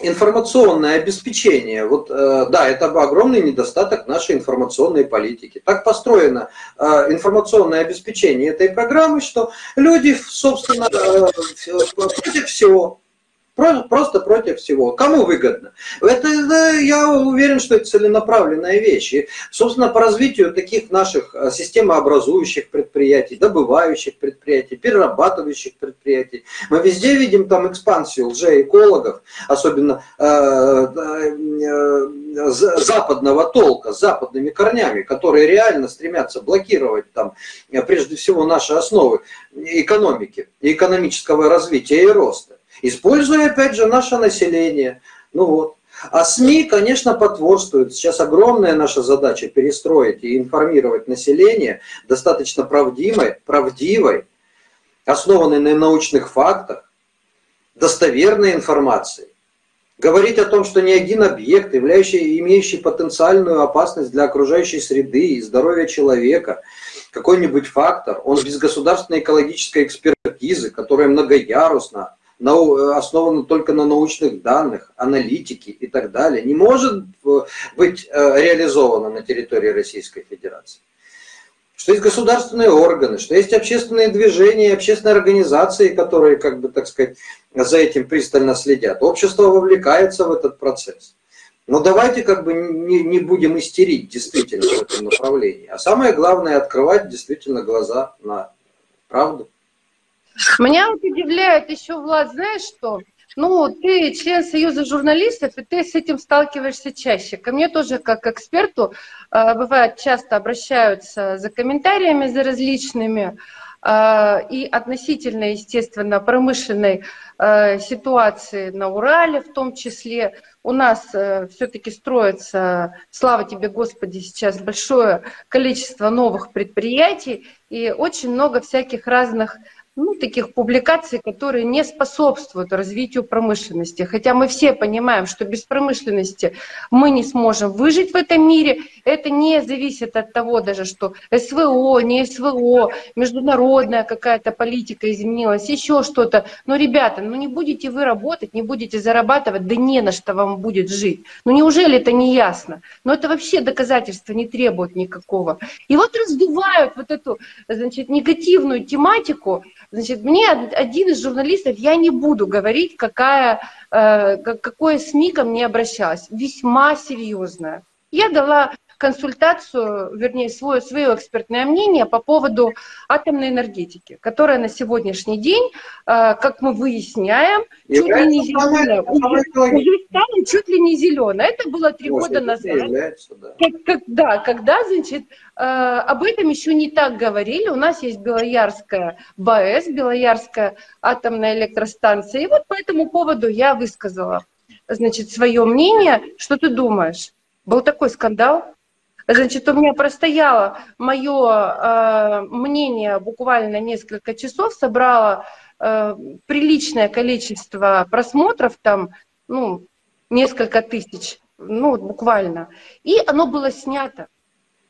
[0.00, 5.62] информационное обеспечение, вот э, да, это огромный недостаток нашей информационной политики.
[5.64, 11.26] Так построено э, информационное обеспечение этой программы, что люди, собственно, э,
[11.94, 13.01] против всего
[13.54, 14.92] Просто против всего.
[14.92, 15.72] Кому выгодно?
[16.00, 16.28] Это,
[16.80, 19.12] я уверен, что это целенаправленная вещь.
[19.12, 27.14] И, собственно, по развитию таких наших э, системообразующих предприятий, добывающих предприятий, перерабатывающих предприятий, мы везде
[27.14, 32.08] видим там экспансию лжеэкологов, особенно э, э,
[32.48, 37.34] западного толка, с западными корнями, которые реально стремятся блокировать там,
[37.86, 39.20] прежде всего, наши основы
[39.54, 45.00] экономики, экономического развития и роста используя, опять же, наше население.
[45.32, 45.76] Ну вот.
[46.10, 47.94] А СМИ, конечно, потворствуют.
[47.94, 54.26] Сейчас огромная наша задача перестроить и информировать население достаточно правдивой, правдивой,
[55.04, 56.90] основанной на научных фактах,
[57.74, 59.28] достоверной информации.
[59.98, 65.40] Говорить о том, что ни один объект, являющий, имеющий потенциальную опасность для окружающей среды и
[65.40, 66.62] здоровья человека,
[67.12, 72.16] какой-нибудь фактор, он без государственной экологической экспертизы, которая многоярусна,
[72.96, 77.04] основана только на научных данных, аналитике и так далее, не может
[77.76, 80.80] быть э, реализована на территории Российской Федерации.
[81.74, 87.16] Что есть государственные органы, что есть общественные движения, общественные организации, которые, как бы, так сказать,
[87.54, 89.02] за этим пристально следят.
[89.02, 91.16] Общество вовлекается в этот процесс.
[91.66, 95.66] Но давайте как бы не, не будем истерить действительно в этом направлении.
[95.68, 98.52] А самое главное, открывать действительно глаза на
[99.08, 99.48] правду.
[100.58, 103.00] Меня вот удивляет еще, Влад, знаешь что?
[103.34, 107.38] Ну, ты член Союза журналистов, и ты с этим сталкиваешься чаще.
[107.38, 108.92] Ко мне тоже, как эксперту,
[109.30, 113.38] э, бывает, часто обращаются за комментариями, за различными,
[113.82, 117.04] э, и относительно, естественно, промышленной
[117.38, 120.38] э, ситуации на Урале в том числе.
[120.62, 128.60] У нас все-таки строится, слава тебе, Господи, сейчас большое количество новых предприятий и очень много
[128.60, 129.56] всяких разных
[129.94, 134.02] ну, таких публикаций, которые не способствуют развитию промышленности.
[134.04, 136.56] Хотя мы все понимаем, что без промышленности
[136.90, 138.78] мы не сможем выжить в этом мире.
[139.04, 146.02] Это не зависит от того даже, что СВО, не СВО, международная какая-то политика изменилась, еще
[146.02, 146.46] что-то.
[146.64, 150.56] Но, ребята, ну не будете вы работать, не будете зарабатывать, да не на что вам
[150.56, 151.24] будет жить.
[151.44, 152.80] Ну неужели это не ясно?
[153.04, 155.58] Но это вообще доказательства не требует никакого.
[155.88, 162.08] И вот раздувают вот эту, значит, негативную тематику, Значит, мне один из журналистов, я не
[162.08, 167.82] буду говорить, какая, э, какое СМИ ко мне обращалось, весьма серьезная.
[168.10, 168.72] Я дала
[169.02, 172.72] консультацию, вернее, свое, свое экспертное мнение по поводу
[173.08, 175.64] атомной энергетики, которая на сегодняшний день,
[176.06, 179.02] э, как мы выясняем, чуть ли не зеленая.
[179.02, 181.48] Уже, уже стала чуть ли не зеленая.
[181.48, 182.78] Это было три года назад.
[183.40, 183.56] Да.
[183.58, 185.24] Как, как, да, когда, значит,
[185.56, 185.64] э,
[186.12, 187.70] об этом еще не так говорили.
[187.70, 192.42] У нас есть Белоярская БАЭС, Белоярская атомная электростанция.
[192.42, 194.44] И вот по этому поводу я высказала
[194.86, 196.22] значит, свое мнение.
[196.36, 197.32] Что ты думаешь?
[197.64, 198.72] Был такой скандал?
[199.34, 205.46] Значит, у меня простояло мое э, мнение буквально несколько часов, собрала
[205.78, 206.14] э,
[206.46, 209.10] приличное количество просмотров, там,
[209.48, 209.86] ну,
[210.28, 212.68] несколько тысяч, ну, буквально.
[213.04, 214.28] И оно было снято.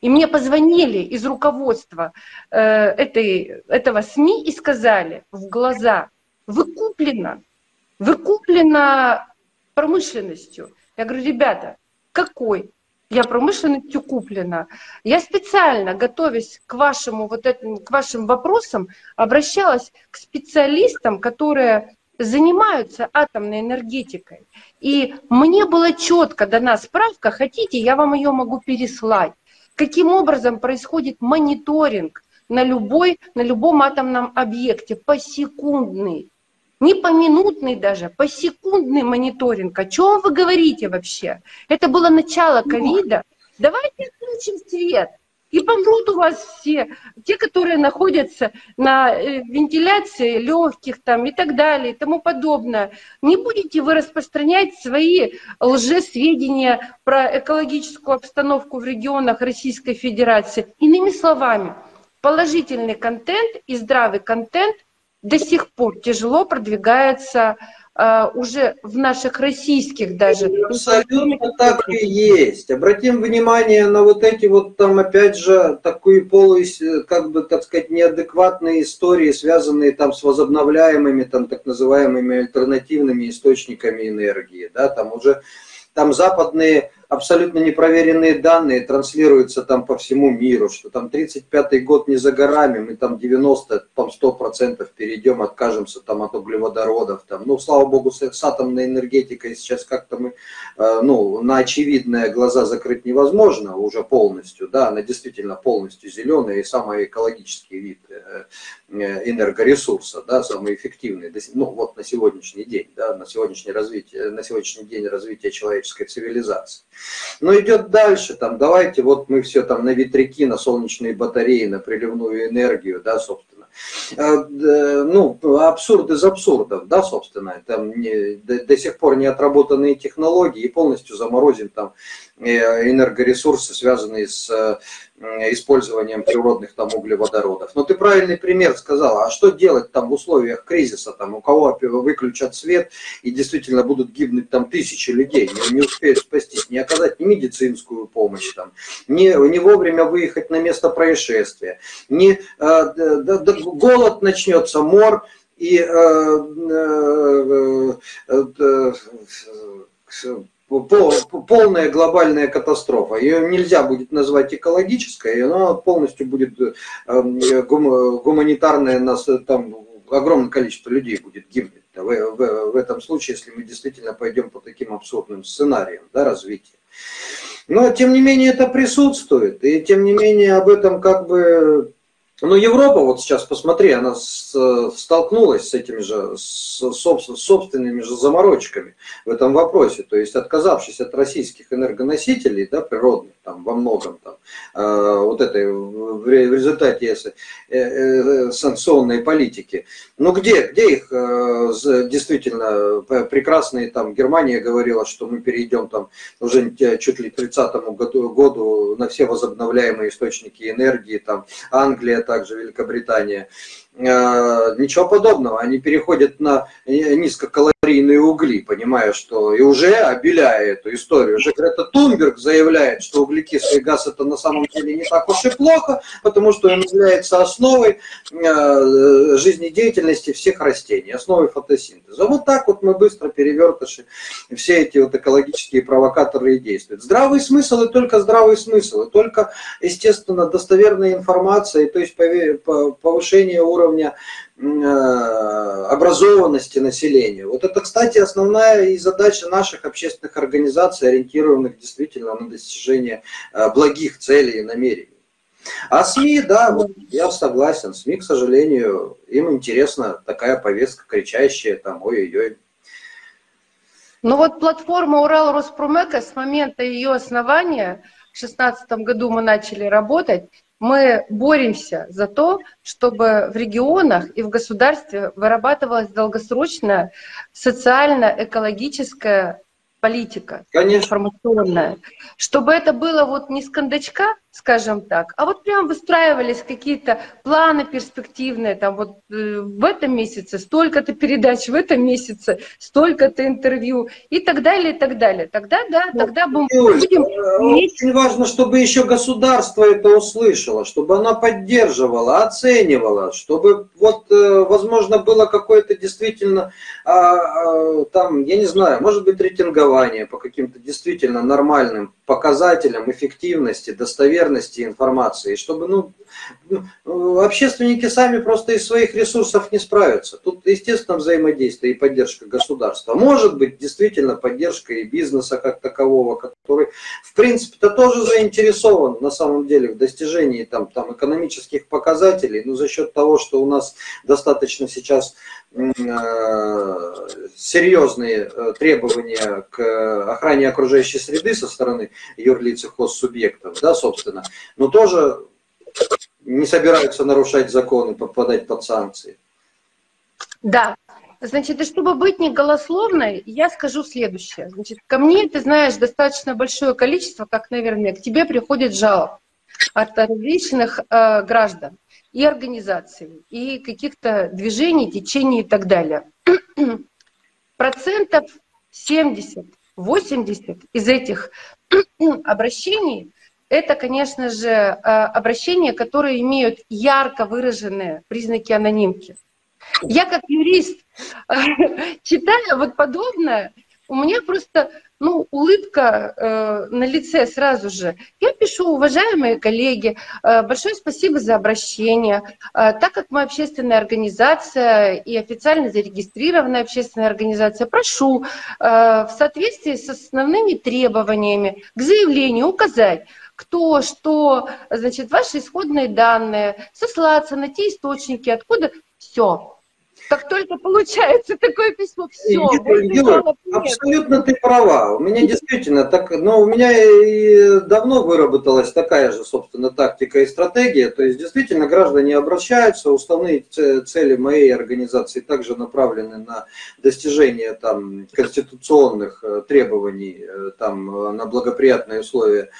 [0.01, 2.13] И мне позвонили из руководства
[2.51, 6.09] э, этой, этого СМИ и сказали в глаза,
[6.49, 7.43] вы куплено,
[8.01, 9.29] вы куплено
[9.75, 10.75] промышленностью.
[10.97, 11.77] Я говорю, ребята,
[12.11, 12.73] какой?
[13.13, 14.69] Я промышленностью куплена.
[15.05, 23.11] Я специально, готовясь к, вашему, вот этим, к вашим вопросам, обращалась к специалистам, которые занимаются
[23.13, 24.47] атомной энергетикой.
[24.81, 29.35] И мне было четко дана справка, хотите, я вам ее могу переслать.
[29.75, 36.31] Каким образом происходит мониторинг на, любой, на любом атомном объекте, посекундный
[36.83, 39.79] не поминутный даже, посекундный мониторинг.
[39.79, 41.41] О чем вы говорите вообще?
[41.69, 43.23] Это было начало ковида.
[43.59, 45.11] Давайте отключим свет.
[45.51, 51.55] И помрут у вас все, те, которые находятся на э, вентиляции легких там и так
[51.55, 52.91] далее и тому подобное.
[53.21, 60.75] Не будете вы распространять свои лжесведения про экологическую обстановку в регионах Российской Федерации.
[60.79, 61.75] Иными словами,
[62.23, 64.77] положительный контент и здравый контент–
[65.23, 67.57] до сих пор тяжело продвигается
[67.95, 70.47] Uh, уже в наших российских даже.
[70.47, 72.71] Абсолютно так и есть.
[72.71, 76.57] Обратим внимание на вот эти вот там опять же такие полу,
[77.07, 84.09] как бы так сказать, неадекватные истории, связанные там с возобновляемыми там так называемыми альтернативными источниками
[84.09, 84.71] энергии.
[84.73, 85.43] Да, там уже
[85.93, 92.17] там западные абсолютно непроверенные данные транслируются там по всему миру, что там 35-й год не
[92.17, 97.25] за горами, мы там 90, там 100% перейдем, откажемся там от углеводородов.
[97.29, 97.43] Там.
[97.45, 100.33] Ну, слава богу, с, с атомной энергетикой сейчас как-то мы,
[100.79, 106.65] э, ну, на очевидные глаза закрыть невозможно уже полностью, да, она действительно полностью зеленая и
[106.65, 108.45] самый экологический вид э,
[108.89, 114.43] э, энергоресурса, да, самый эффективный, ну, вот на сегодняшний день, да, на сегодняшний, развитие, на
[114.43, 116.85] сегодняшний день развития человеческой цивилизации.
[117.41, 121.79] Но идет дальше, там, давайте, вот мы все там на ветряки, на солнечные батареи, на
[121.79, 123.67] приливную энергию, да, собственно.
[124.17, 129.95] А, ну, абсурд из абсурдов, да, собственно, там не, до, до сих пор не отработанные
[129.95, 131.95] технологии и полностью заморозим там
[132.32, 134.79] Э, энергоресурсы, связанные с э,
[135.53, 137.75] использованием природных там углеводородов.
[137.75, 141.79] Но ты правильный пример сказала, а что делать там в условиях кризиса, там у кого
[141.81, 142.91] выключат свет
[143.23, 148.07] и действительно будут гибнуть там тысячи людей, не, не успеют спастись, не оказать ни медицинскую
[148.07, 148.73] помощь, там,
[149.09, 151.79] не, не вовремя выехать на место происшествия,
[152.09, 155.25] не, э, да, да, голод начнется, мор
[155.57, 155.85] и э,
[156.69, 157.95] э,
[158.29, 158.93] э,
[160.81, 163.17] полная глобальная катастрофа.
[163.17, 166.59] Ее нельзя будет назвать экологической, она полностью будет
[167.07, 169.77] эм, гуманитарная, нас там
[170.11, 171.83] огромное количество людей будет гибнуть.
[171.95, 176.79] В, в, в этом случае, если мы действительно пойдем по таким абсурдным сценариям да, развития.
[177.69, 179.63] Но, тем не менее, это присутствует.
[179.65, 181.93] И, тем не менее, об этом как бы
[182.43, 184.53] но Европа, вот сейчас посмотри, она с,
[184.97, 190.03] столкнулась с этими же, с, собственными же заморочками в этом вопросе.
[190.03, 194.37] То есть отказавшись от российских энергоносителей, да, природных, там, во многом, там,
[194.75, 197.35] э, вот этой, в, в результате если,
[197.69, 199.87] э, э, санкционной политики.
[200.19, 201.73] Ну где, где их э,
[202.09, 206.09] действительно прекрасные, там, Германия говорила, что мы перейдем там
[206.41, 212.57] уже чуть ли к 30 году, году на все возобновляемые источники энергии, там, Англия, также
[212.57, 213.49] Великобритания.
[213.95, 215.61] Э, ничего подобного.
[215.61, 221.39] Они переходят на низкокалорийные угли, понимая, что и уже обеляя эту историю.
[221.39, 225.51] Уже Грета Тунберг заявляет, что углекислый газ это на самом деле не так уж и
[225.51, 227.99] плохо, потому что он является основой
[228.31, 232.25] э, жизнедеятельности всех растений, основой фотосинтеза.
[232.27, 234.05] Вот так вот мы быстро перевертыши
[234.55, 237.03] все эти вот экологические провокаторы и действуют.
[237.03, 244.15] Здравый смысл и только здравый смысл, и только, естественно, достоверная информация, то есть повышение уровня
[244.59, 247.47] образованности населения.
[247.47, 253.23] Вот это, кстати, основная и задача наших общественных организаций, ориентированных действительно на достижение
[253.75, 255.09] благих целей и намерений.
[255.91, 262.03] А СМИ, да, вот я согласен, СМИ, к сожалению, им интересна такая повестка кричащая, там,
[262.03, 262.59] ой-ой-ой.
[264.23, 270.49] Ну вот платформа Урал Роспромека с момента ее основания, в 2016 году мы начали работать,
[270.83, 277.13] мы боремся за то, чтобы в регионах и в государстве вырабатывалась долгосрочная
[277.53, 279.63] социально-экологическая
[280.01, 281.05] политика Конечно.
[281.05, 281.99] информационная,
[282.37, 287.87] чтобы это было вот не с кондачка, скажем так, а вот прям выстраивались какие-то планы
[287.87, 294.41] перспективные, там вот э, в этом месяце столько-то передач, в этом месяце столько-то интервью и
[294.41, 295.49] так далее, и так далее.
[295.51, 296.69] Тогда, да, ну, тогда будем...
[296.69, 304.31] будем э, очень важно, чтобы еще государство это услышало, чтобы она поддерживала, оценивала, чтобы вот,
[304.31, 306.75] э, возможно, было какое-то действительно,
[307.07, 313.93] а, а, там, я не знаю, может быть, рейтингование по каким-то действительно нормальным показателям эффективности,
[313.93, 314.42] достоверности
[314.85, 316.13] информации, чтобы ну,
[317.05, 320.39] ну, общественники сами просто из своих ресурсов не справятся.
[320.39, 323.15] Тут, естественно, взаимодействие и поддержка государства.
[323.15, 326.89] Может быть, действительно, поддержка и бизнеса как такового, который,
[327.23, 332.89] в принципе-то, тоже заинтересован на самом деле в достижении там, там, экономических показателей, но за
[332.89, 335.35] счет того, что у нас достаточно сейчас
[337.57, 344.43] серьезные э, требования к охране окружающей среды со стороны юрлиц и хоссубъектов, да, собственно,
[344.77, 345.47] но тоже
[346.45, 349.39] не собираются нарушать законы, попадать под санкции.
[350.63, 350.97] Да,
[351.45, 354.71] Значит, и чтобы быть не голословной, я скажу следующее.
[354.71, 359.39] Значит, ко мне, ты знаешь, достаточно большое количество, как, наверное, к тебе приходит жалоб
[359.93, 361.99] от различных э, граждан
[362.33, 366.31] и организаций, и каких-то движений, течений и так далее.
[367.77, 368.45] Процентов
[368.91, 369.67] 70,
[369.97, 371.51] 80 из этих
[372.45, 373.33] обращений
[373.73, 379.37] это, конечно же, э, обращения, которые имеют ярко выраженные признаки анонимки.
[380.03, 381.01] Я как юрист,
[382.23, 383.73] читая вот подобное,
[384.09, 384.91] у меня просто
[385.23, 388.17] ну, улыбка э, на лице сразу же.
[388.41, 392.43] Я пишу, уважаемые коллеги, э, большое спасибо за обращение.
[392.75, 398.45] Э, так как мы общественная организация и официально зарегистрированная общественная организация, прошу э,
[398.81, 407.55] в соответствии с основными требованиями к заявлению указать, кто, что, значит, ваши исходные данные, сослаться
[407.55, 409.79] на те источники, откуда все.
[410.29, 412.53] Как только получается такое письмо, все.
[412.53, 413.43] Юра,
[413.73, 415.17] абсолютно ты права.
[415.17, 420.47] У меня действительно так, но у меня и давно выработалась такая же, собственно, тактика и
[420.47, 421.11] стратегия.
[421.11, 426.67] То есть действительно граждане обращаются, уставные цели моей организации также направлены на
[427.03, 432.71] достижение там конституционных э, требований, э, там э, на благоприятные условия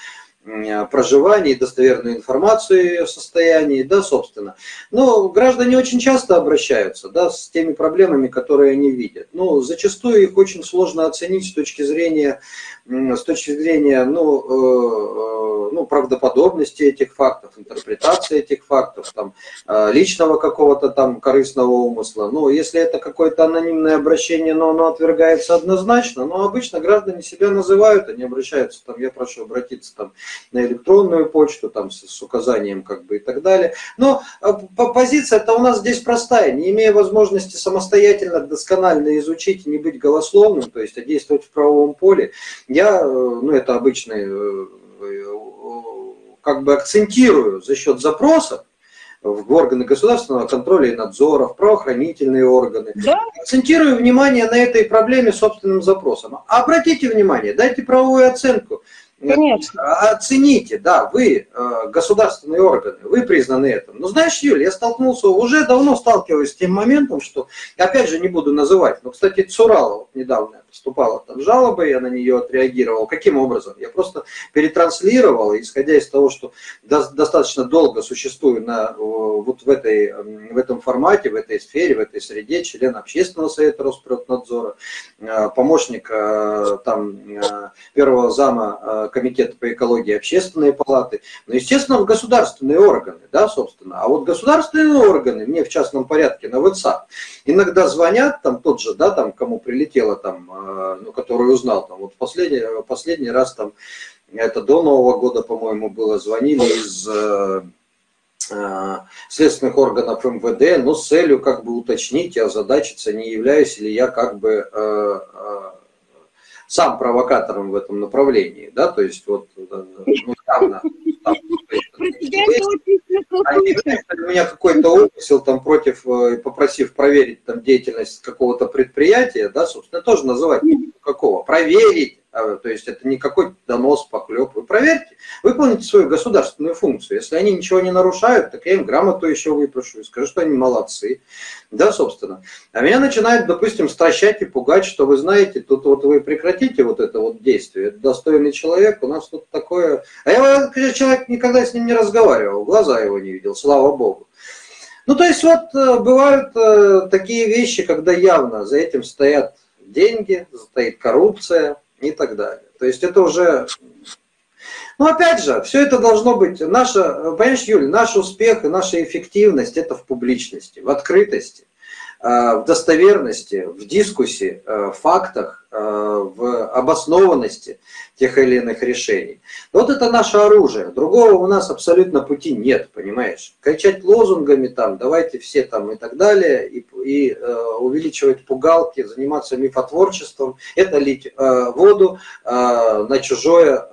[0.91, 4.55] проживании, достоверную информацию о состоянии, да, собственно.
[4.91, 9.29] Но граждане очень часто обращаются, да, с теми проблемами, которые они видят.
[9.31, 12.41] Но зачастую их очень сложно оценить с точки зрения,
[12.85, 19.33] с точки зрения, ну, э, э, ну правдоподобности этих фактов, интерпретации этих фактов, там,
[19.67, 22.29] э, личного какого-то там корыстного умысла.
[22.29, 28.09] Но если это какое-то анонимное обращение, но оно отвергается однозначно, но обычно граждане себя называют,
[28.09, 30.11] они обращаются, там, я прошу обратиться там
[30.51, 33.73] на электронную почту, там, с, с указанием как бы и так далее.
[33.97, 36.51] Но а, позиция-то у нас здесь простая.
[36.51, 41.49] Не имея возможности самостоятельно, досконально изучить и не быть голословным, то есть а действовать в
[41.49, 42.31] правовом поле,
[42.67, 44.65] я, э, ну это обычный, э,
[46.41, 48.65] как бы акцентирую за счет запросов,
[49.23, 52.91] в органы государственного контроля и надзора, в правоохранительные органы.
[52.95, 53.19] Да?
[53.39, 56.39] Акцентирую внимание на этой проблеме собственным запросом.
[56.47, 58.83] Обратите внимание, дайте правовую оценку.
[59.27, 59.81] Конечно.
[60.11, 63.93] Оцените, да, вы э, государственные органы, вы признаны этим.
[63.99, 67.47] Но знаешь, Юля, я столкнулся, уже давно сталкиваюсь с тем моментом, что,
[67.77, 72.39] опять же, не буду называть, но, кстати, Цуралова недавно поступала там жалоба, я на нее
[72.39, 73.05] отреагировал.
[73.05, 73.75] Каким образом?
[73.77, 76.51] Я просто перетранслировал, исходя из того, что
[76.81, 80.13] достаточно долго существую на, вот в, этой,
[80.51, 84.75] в этом формате, в этой сфере, в этой среде, член общественного совета Росприроднадзора,
[85.19, 92.05] э, помощник э, там, э, первого зама комитета по экологии общественной палаты, ну, естественно, в
[92.05, 94.01] государственные органы, да, собственно.
[94.01, 97.01] А вот государственные органы мне в частном порядке на WhatsApp
[97.45, 100.62] иногда звонят, там тот же, да, там кому прилетело там
[101.01, 103.73] ну, который узнал, там, вот последний, последний раз там,
[104.33, 107.63] это до Нового года, по-моему, было, звонили из, э,
[109.29, 114.07] следственных органов МВД, но с целью как бы уточнить и озадачиться, не являюсь ли я
[114.07, 114.67] как бы
[116.67, 119.85] сам провокатором в этом направлении, да, то есть вот ну,
[120.47, 120.81] явно
[121.23, 121.35] там,
[124.11, 130.01] у меня какой-то умысел там против, э, попросив проверить там деятельность какого-то предприятия, да, собственно,
[130.01, 130.63] тоже называть
[131.01, 134.55] какого, проверить, то есть это не какой-то донос, поклеп.
[134.55, 137.17] Вы проверьте, выполните свою государственную функцию.
[137.17, 140.57] Если они ничего не нарушают, так я им грамоту еще выпишу и скажу, что они
[140.57, 141.21] молодцы.
[141.69, 142.43] Да, собственно.
[142.71, 146.99] А меня начинает, допустим, стращать и пугать, что вы знаете, тут вот вы прекратите вот
[146.99, 147.89] это вот действие.
[147.89, 150.03] Это достойный человек, у нас тут такое...
[150.25, 154.27] А я, человек, никогда с ним не разговаривал, глаза его не видел, слава богу.
[155.05, 159.55] Ну, то есть вот э, бывают э, такие вещи, когда явно за этим стоят
[159.85, 161.77] деньги, стоит коррупция,
[162.09, 162.63] и так далее.
[162.79, 163.67] То есть это уже...
[164.99, 166.59] Ну, опять же, все это должно быть...
[166.59, 171.65] Наша, понимаешь, Юль, наш успех и наша эффективность– это в публичности, в открытости.
[172.23, 177.81] Э, в достоверности, в дискуссии, э, в фактах, э, в обоснованности
[178.15, 179.41] тех или иных решений.
[179.73, 180.85] Вот это наше оружие.
[180.85, 183.55] Другого у нас абсолютно пути нет, понимаешь?
[183.59, 187.37] Кричать лозунгами там, давайте все там и так далее, и, и
[187.79, 193.85] увеличивать пугалки, заниматься мифотворчеством, это лить воду на чужое...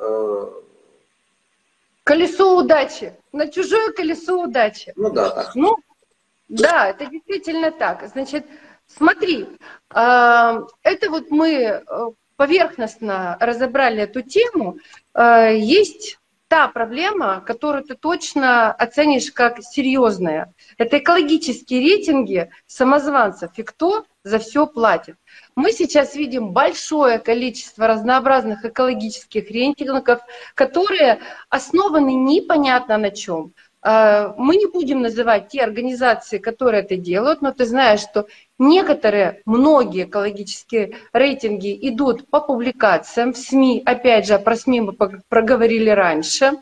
[2.05, 3.13] Колесо удачи.
[3.33, 4.93] На чужое колесо удачи.
[4.95, 5.55] Ну да, так.
[5.55, 5.77] Ну,
[6.51, 8.07] да, это действительно так.
[8.09, 8.45] Значит,
[8.87, 9.47] смотри,
[9.89, 11.81] а, это вот мы э,
[12.35, 14.79] поверхностно разобрали эту тему.
[15.15, 20.53] А, есть та проблема, которую ты точно оценишь как серьезная.
[20.77, 25.15] Это экологические рейтинги самозванцев и кто за все платит.
[25.55, 30.21] Мы сейчас видим большое количество разнообразных экологических рейтингов,
[30.57, 33.55] которые основаны непонятно на чем.
[33.83, 38.27] А, мы не будем называть те организации, которые это делают, но ты знаешь, что
[38.59, 43.83] некоторые, многие экологические рейтинги идут по публикациям в СМИ.
[43.85, 44.93] Опять же, про СМИ мы
[45.29, 46.53] проговорили раньше.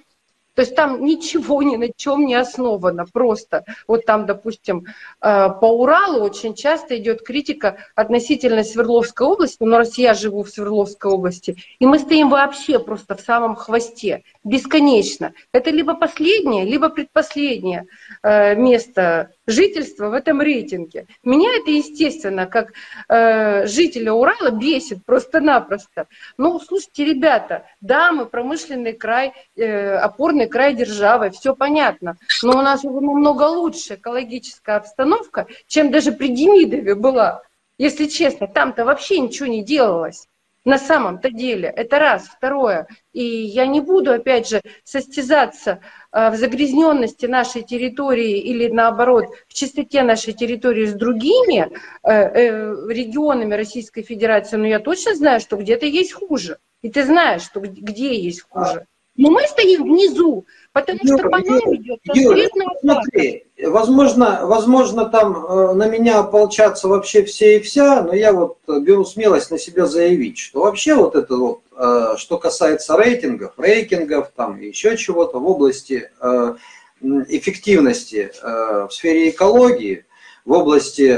[0.58, 4.86] То есть там ничего ни на чем не основано, просто вот там, допустим,
[5.20, 10.48] э, по Уралу очень часто идет критика относительно Свердловской области, но раз я живу в
[10.48, 15.32] Свердловской области, и мы стоим вообще просто в самом хвосте, бесконечно.
[15.52, 17.86] Это либо последнее, либо предпоследнее
[18.24, 21.06] э, место жительства в этом рейтинге.
[21.24, 22.72] Меня это, естественно, как
[23.08, 26.06] э, жителя Урала бесит просто-напросто.
[26.36, 32.62] Ну, слушайте, ребята, да, мы промышленный край, э, опорный край державы, все понятно, но у
[32.62, 37.42] нас уже намного лучше экологическая обстановка, чем даже при Демидове была.
[37.78, 40.26] Если честно, там-то вообще ничего не делалось
[40.68, 41.68] на самом-то деле.
[41.68, 42.26] Это раз.
[42.26, 42.86] Второе.
[43.12, 45.80] И я не буду, опять же, состязаться
[46.12, 51.70] э, в загрязненности нашей территории или, наоборот, в чистоте нашей территории с другими
[52.02, 56.58] э, э, регионами Российской Федерации, но я точно знаю, что где-то есть хуже.
[56.82, 58.86] И ты знаешь, что где есть хуже.
[59.18, 65.44] Но мы стоим внизу, потому Юра, что по нам идет конкретно Смотри, возможно, возможно, там
[65.44, 69.86] э, на меня ополчатся вообще все и вся, но я вот беру смелость на себя
[69.86, 75.48] заявить, что вообще вот это вот, э, что касается рейтингов, рейтингов, там еще чего-то в
[75.48, 76.54] области э,
[77.00, 80.04] эффективности в сфере экологии,
[80.44, 81.16] в области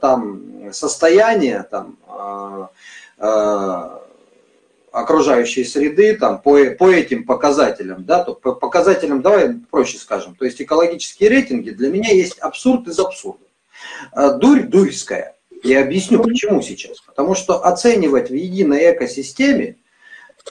[0.00, 1.98] там состояния, там
[4.92, 10.44] окружающей среды там, по, по этим показателям, да, то по показателям, давай проще скажем, то
[10.44, 13.44] есть экологические рейтинги для меня есть абсурд из абсурда.
[14.12, 15.34] А, дурь дурьская.
[15.62, 17.00] Я объясню, почему сейчас.
[17.00, 19.76] Потому что оценивать в единой экосистеме,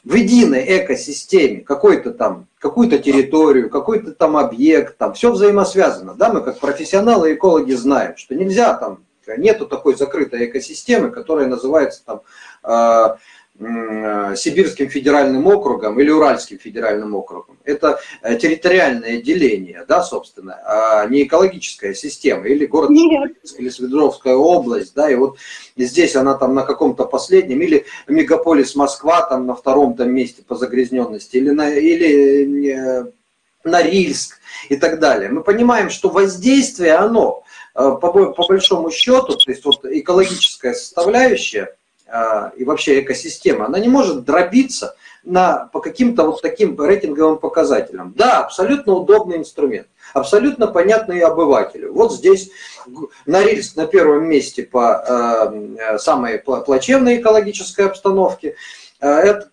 [0.04, 6.14] в единой экосистеме какой-то там, какую-то территорию, какой-то там объект, там все взаимосвязано.
[6.14, 9.00] Да, мы как профессионалы экологи знаем, что нельзя там,
[9.38, 12.22] нету такой закрытой экосистемы, которая называется там
[12.64, 13.18] а,
[13.60, 17.58] Сибирским федеральным округом или Уральским федеральным округом.
[17.64, 22.46] Это э, территориальное деление, да, собственно, а не экологическая система.
[22.46, 23.32] Или город Нет.
[23.58, 25.38] или Свердловская область, да, и вот
[25.76, 30.56] здесь она там на каком-то последнем, или мегаполис Москва там на втором там месте по
[30.56, 33.06] загрязненности, или, на, или э,
[33.64, 34.38] Норильск
[34.70, 35.32] и так далее.
[35.32, 37.44] Мы понимаем, что воздействие, оно
[37.74, 41.77] по, по большому счету, то есть вот экологическая составляющая,
[42.58, 44.96] и вообще экосистема, она не может дробиться
[45.28, 48.14] на, по каким-то вот таким рейтинговым показателям.
[48.16, 51.94] Да, абсолютно удобный инструмент, абсолютно понятный обывателю.
[51.94, 52.50] Вот здесь
[53.26, 58.56] Норильск на первом месте по э, самой плачевной экологической обстановке.
[59.02, 59.50] Э, это,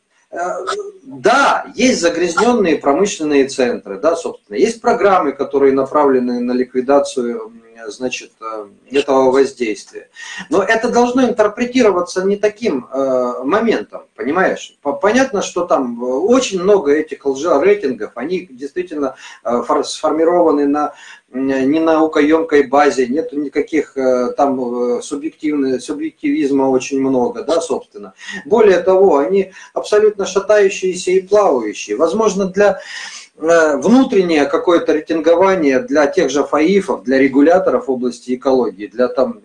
[1.03, 7.53] да, есть загрязненные промышленные центры, да, собственно, есть программы, которые направлены на ликвидацию
[7.89, 10.09] значит, э, этого воздействия.
[10.51, 14.77] Но это должно интерпретироваться не таким э, моментом, понимаешь?
[14.83, 20.95] Понятно, что там очень много этих лжерейтингов, они действительно э, сформированы на
[21.33, 23.95] не наукоемкой базе, нет никаких
[24.37, 28.15] там субъективизма очень много, да, собственно.
[28.45, 31.97] Более того, они абсолютно шатающиеся и плавающие.
[31.97, 39.09] Возможно, для Э, внутреннее какое-то рейтингование для тех же ФАИФов, для регуляторов области экологии, для
[39.09, 39.41] там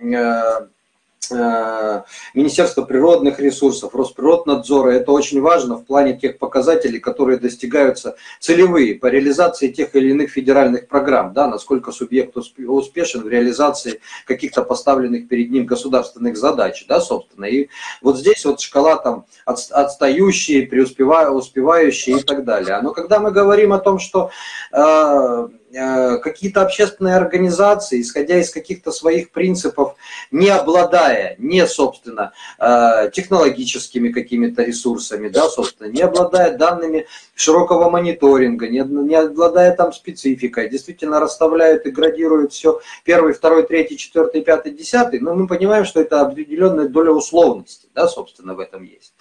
[1.32, 2.01] э,
[2.34, 4.91] Министерства природных ресурсов, Росприроднадзора.
[4.91, 10.32] Это очень важно в плане тех показателей, которые достигаются целевые по реализации тех или иных
[10.32, 17.01] федеральных программ, да, насколько субъект успешен в реализации каких-то поставленных перед ним государственных задач, да,
[17.01, 17.45] собственно.
[17.45, 17.70] И
[18.01, 22.80] вот здесь вот шкала там отстающие, преуспевающие и так далее.
[22.82, 24.32] Но когда мы говорим о том, что
[24.72, 29.95] Э, какие-то общественные организации, исходя из каких-то своих принципов,
[30.32, 37.05] не обладая, не, собственно, э, технологическими какими-то ресурсами, да, собственно, не обладая данными
[37.36, 43.97] широкого мониторинга, не, не обладая там спецификой, действительно расставляют и градируют все первый, второй, третий,
[43.97, 48.84] четвертый, пятый, десятый, но мы понимаем, что это определенная доля условности, да, собственно, в этом
[48.84, 49.13] есть.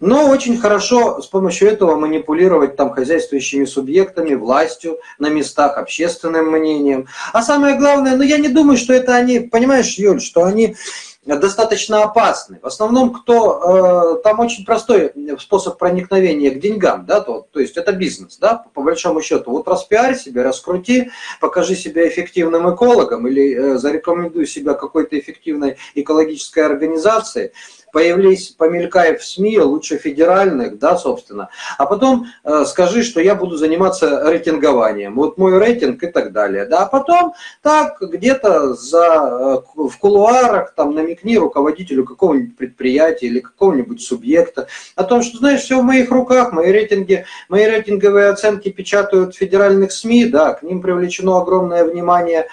[0.00, 7.08] Но очень хорошо с помощью этого манипулировать там хозяйствующими субъектами, властью на местах, общественным мнением.
[7.32, 10.76] А самое главное, ну я не думаю, что это они, понимаешь, Юль, что они
[11.24, 12.58] достаточно опасны.
[12.62, 17.76] В основном, кто э, там очень простой способ проникновения к деньгам, да, то, то есть
[17.76, 19.50] это бизнес, да, по, по большому счету.
[19.50, 21.10] Вот распиарь себя, раскрути,
[21.40, 27.52] покажи себя эффективным экологом или э, зарекомендуй себя какой-то эффективной экологической организацией
[27.92, 33.56] появились, помелькай в СМИ, лучше федеральных, да, собственно, а потом э, скажи, что я буду
[33.56, 39.80] заниматься рейтингованием, вот мой рейтинг и так далее, да, а потом так где-то за, э,
[39.80, 45.80] в кулуарах там намекни руководителю какого-нибудь предприятия или какого-нибудь субъекта о том, что, знаешь, все
[45.80, 50.80] в моих руках, мои рейтинги, мои рейтинговые оценки печатают в федеральных СМИ, да, к ним
[50.80, 52.48] привлечено огромное внимание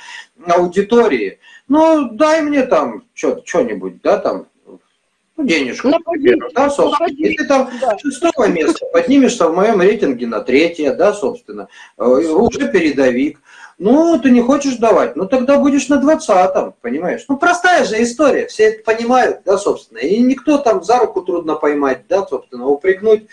[0.47, 4.47] аудитории, ну, дай мне там что-нибудь, да, там,
[5.37, 7.07] ну, денежку, например, да, собственно.
[7.09, 7.97] Если ты там да.
[7.97, 11.67] шестого места поднимешься в моем рейтинге на третье, да, собственно,
[11.97, 13.39] э, уже передовик.
[13.77, 17.25] Ну, ты не хочешь давать, ну тогда будешь на двадцатом, понимаешь?
[17.27, 19.97] Ну, простая же история, все это понимают, да, собственно.
[19.97, 23.27] И никто там за руку трудно поймать, да, собственно, упрекнуть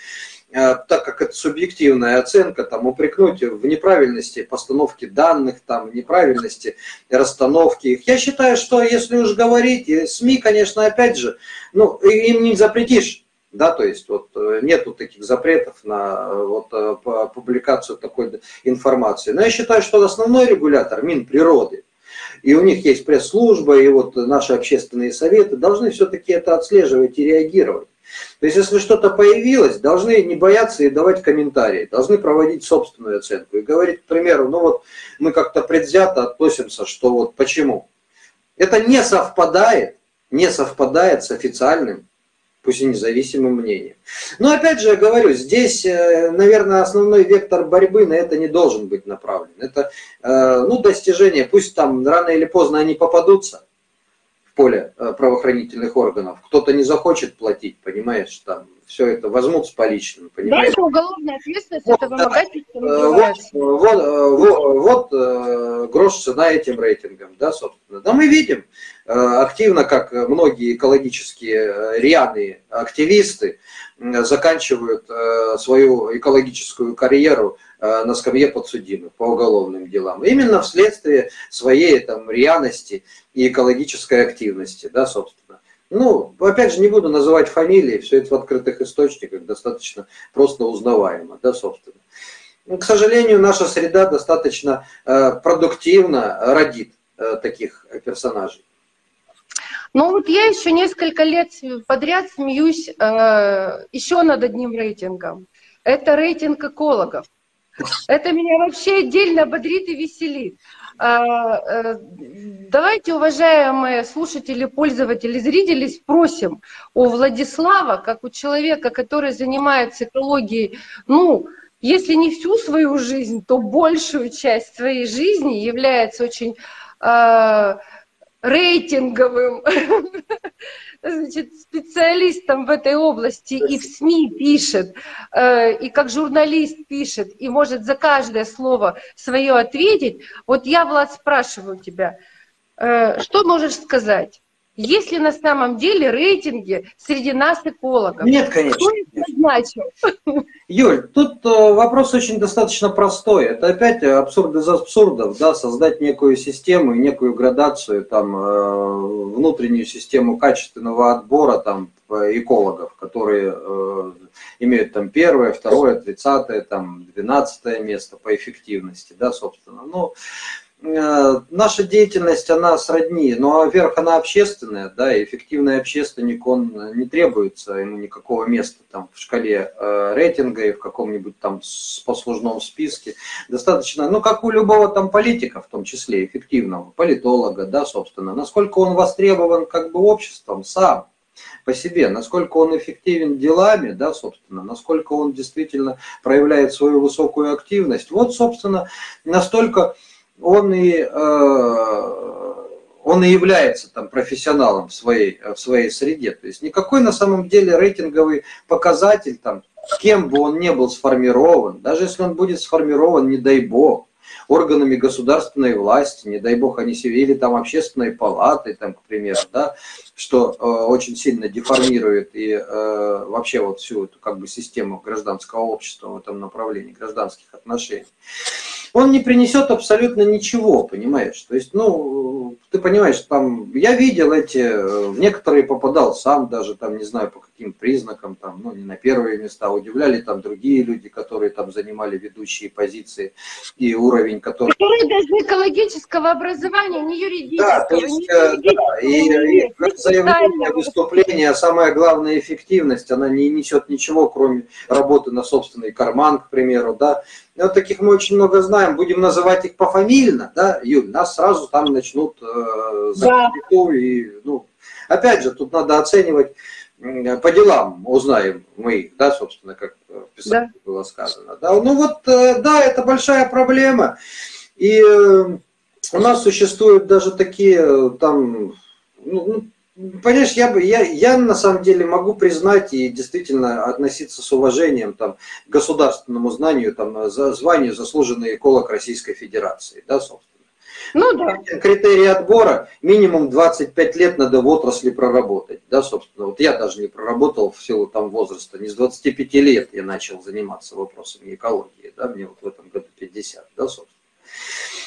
[0.53, 6.77] так как это субъективная оценка, там, упрекнуть в неправильности постановки данных, там, неправильности
[7.09, 8.07] расстановки их.
[8.07, 11.39] Я считаю, что если уж говорить, СМИ, конечно, опять же,
[11.73, 17.35] ну, им не запретишь, да, то есть вот э, нету таких запретов на э, вот,
[17.35, 19.33] публикацию такой информации.
[19.33, 21.85] Но я считаю, что основной регулятор Минприроды,
[22.43, 27.25] и у них есть пресс-служба, и вот наши общественные советы должны все-таки это отслеживать и
[27.25, 27.89] реагировать.
[28.41, 33.57] То есть, если что-то появилось, должны не бояться и давать комментарии, должны проводить собственную оценку
[33.57, 34.83] и говорить, к примеру, ну вот
[35.19, 37.89] мы как-то предвзято относимся, что вот почему.
[38.57, 39.97] Это не совпадает,
[40.31, 42.07] не совпадает с официальным,
[42.63, 43.97] пусть и независимым мнением.
[44.39, 48.87] Но опять же, я говорю, здесь, э, наверное, основной вектор борьбы на это не должен
[48.87, 49.51] быть направлен.
[49.59, 49.91] Это
[50.23, 53.65] э, ну, достижение, пусть там рано или поздно они попадутся,
[54.55, 56.39] поле э, правоохранительных органов.
[56.47, 60.67] Кто-то не захочет платить, понимаешь, там все это возьмут с поличным, понимаешь?
[60.67, 63.09] Да, это уголовная ответственность, вот, это вымогательство да.
[63.09, 68.01] Вот, вот, вот, вот грош цена этим рейтингам, да, собственно.
[68.01, 68.65] Да, мы видим
[69.02, 73.59] э, активно, как многие экологические э, рьяные активисты
[73.99, 75.07] заканчивают
[75.61, 80.25] свою экологическую карьеру на скамье подсудимых по уголовным делам.
[80.25, 85.61] Именно вследствие своей там рьяности и экологической активности, да, собственно.
[85.95, 91.39] Ну, опять же, не буду называть фамилии, все это в открытых источниках достаточно просто узнаваемо,
[91.43, 91.97] да, собственно.
[92.65, 98.65] Но, к сожалению, наша среда достаточно э, продуктивно родит э, таких персонажей.
[99.95, 101.51] Ну вот я еще несколько лет
[101.87, 105.47] подряд смеюсь э, еще над одним рейтингом.
[105.85, 107.27] Это рейтинг экологов.
[108.07, 110.59] Это меня вообще отдельно бодрит и веселит.
[110.99, 111.99] А, э,
[112.71, 116.63] давайте, уважаемые слушатели, пользователи, зрители, спросим
[116.95, 121.47] у Владислава, как у человека, который занимается экологией, ну,
[121.81, 126.55] если не всю свою жизнь, то большую часть своей жизни является очень
[127.01, 127.81] а,
[128.43, 129.63] рейтинговым
[131.03, 134.97] значит, специалистом в этой области и в СМИ пишет,
[135.33, 141.13] э, и как журналист пишет, и может за каждое слово свое ответить, вот я, Влад,
[141.13, 142.19] спрашиваю тебя,
[142.77, 144.42] э, что можешь сказать?
[144.75, 148.25] Есть ли на самом деле рейтинги среди нас, экологов?
[148.25, 148.79] Нет, конечно.
[148.79, 149.83] Кто их назначил?
[150.69, 153.45] Юль, тут э, вопрос очень достаточно простой.
[153.45, 160.39] Это опять абсурд из абсурдов, да, создать некую систему, некую градацию, там, э, внутреннюю систему
[160.39, 164.13] качественного отбора там, экологов, которые э,
[164.61, 169.83] имеют там первое, второе, тридцатое, там, двенадцатое место по эффективности, да, собственно.
[169.83, 170.15] Ну,
[170.72, 177.07] Э, наша деятельность, она сродни, но верх она общественная, да, и эффективный общественник, он не
[177.07, 181.61] требуется ему никакого места там в шкале э, рейтинга и в каком-нибудь там
[182.05, 183.15] послужном списке.
[183.49, 188.81] Достаточно, ну, как у любого там политика, в том числе эффективного, политолога, да, собственно, насколько
[188.81, 191.07] он востребован как бы обществом сам,
[191.65, 198.11] по себе, насколько он эффективен делами, да, собственно, насколько он действительно проявляет свою высокую активность.
[198.11, 198.89] Вот, собственно,
[199.25, 199.95] настолько
[200.41, 202.23] он и, э,
[203.05, 206.33] он и является там профессионалом в своей, в своей среде.
[206.33, 209.63] То есть никакой на самом деле рейтинговый показатель, там,
[210.01, 214.07] кем бы он ни был сформирован, даже если он будет сформирован, не дай бог,
[214.49, 219.39] органами государственной власти, не дай бог они себе, или там общественной палатой, там, к примеру,
[219.53, 219.75] да,
[220.15, 225.61] что э, очень сильно деформирует и э, вообще вот всю эту как бы систему гражданского
[225.61, 228.07] общества в этом направлении, гражданских отношений
[228.93, 231.41] он не принесет абсолютно ничего, понимаешь?
[231.43, 236.99] То есть, ну, ты понимаешь, там, я видел эти, в некоторые попадал сам даже, там,
[236.99, 241.09] не знаю, по каким признакам, там, ну, не на первые места, удивляли там другие люди,
[241.09, 243.35] которые там занимали ведущие позиции
[243.77, 244.73] и уровень, который...
[244.73, 247.79] Которые даже экологического образования, не юридического.
[247.79, 253.89] Да, то есть, э, да, и, и заявление, выступление, самая главная эффективность, она не несет
[253.89, 257.23] ничего, кроме работы на собственный карман, к примеру, да,
[257.55, 261.93] вот таких мы очень много знаем, будем называть их пофамильно, да, Юль, нас сразу там
[261.93, 263.53] начнут э, да.
[263.71, 264.67] и, ну,
[265.09, 266.55] опять же, тут надо оценивать
[267.43, 270.81] по делам, узнаем мы, да, собственно, как в писании да.
[270.85, 271.57] было сказано.
[271.61, 271.73] Да.
[271.73, 274.19] Ну вот, э, да, это большая проблема,
[274.77, 275.59] и э,
[276.13, 278.75] у нас существуют даже такие э, там,
[279.25, 279.65] ну, ну
[280.23, 285.37] Понимаешь, я, я, я на самом деле могу признать и действительно относиться с уважением там,
[285.67, 290.52] к государственному знанию, там, за, званию заслуженный эколог Российской Федерации, да, собственно.
[291.15, 291.57] Ну да.
[291.79, 296.47] Критерий отбора минимум 25 лет надо в отрасли проработать, да, собственно.
[296.47, 300.43] Вот я даже не проработал в силу там возраста, не с 25 лет я начал
[300.43, 304.19] заниматься вопросами экологии, да, мне вот в этом году 50, да, собственно.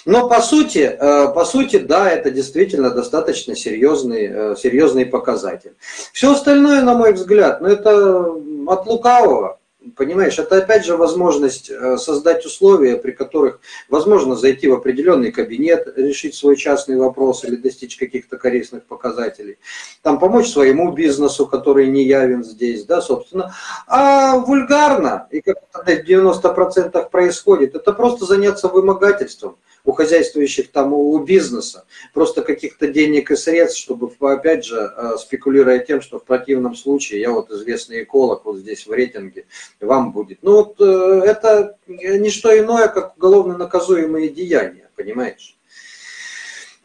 [0.06, 5.74] Но по сути, э, по сути, да, это действительно достаточно серьезный, э, серьезный показатель.
[6.14, 8.36] Все остальное, на мой взгляд, ну это
[8.68, 9.60] от лукавого.
[9.96, 15.94] Понимаешь, это опять же возможность э, создать условия, при которых возможно зайти в определенный кабинет,
[15.96, 19.60] решить свой частный вопрос или достичь каких-то корыстных показателей,
[20.02, 23.54] там помочь своему бизнесу, который не явен здесь, да, собственно.
[23.88, 30.94] А вульгарно, и как это в 90% происходит, это просто заняться вымогательством у хозяйствующих там,
[30.94, 36.24] у бизнеса, просто каких-то денег и средств, чтобы, опять же, э, спекулируя тем, что в
[36.24, 39.46] противном случае я вот известный эколог вот здесь в рейтинге,
[39.80, 40.40] вам будет.
[40.42, 45.56] Ну вот э, это не что иное, как уголовно наказуемые деяния, понимаешь?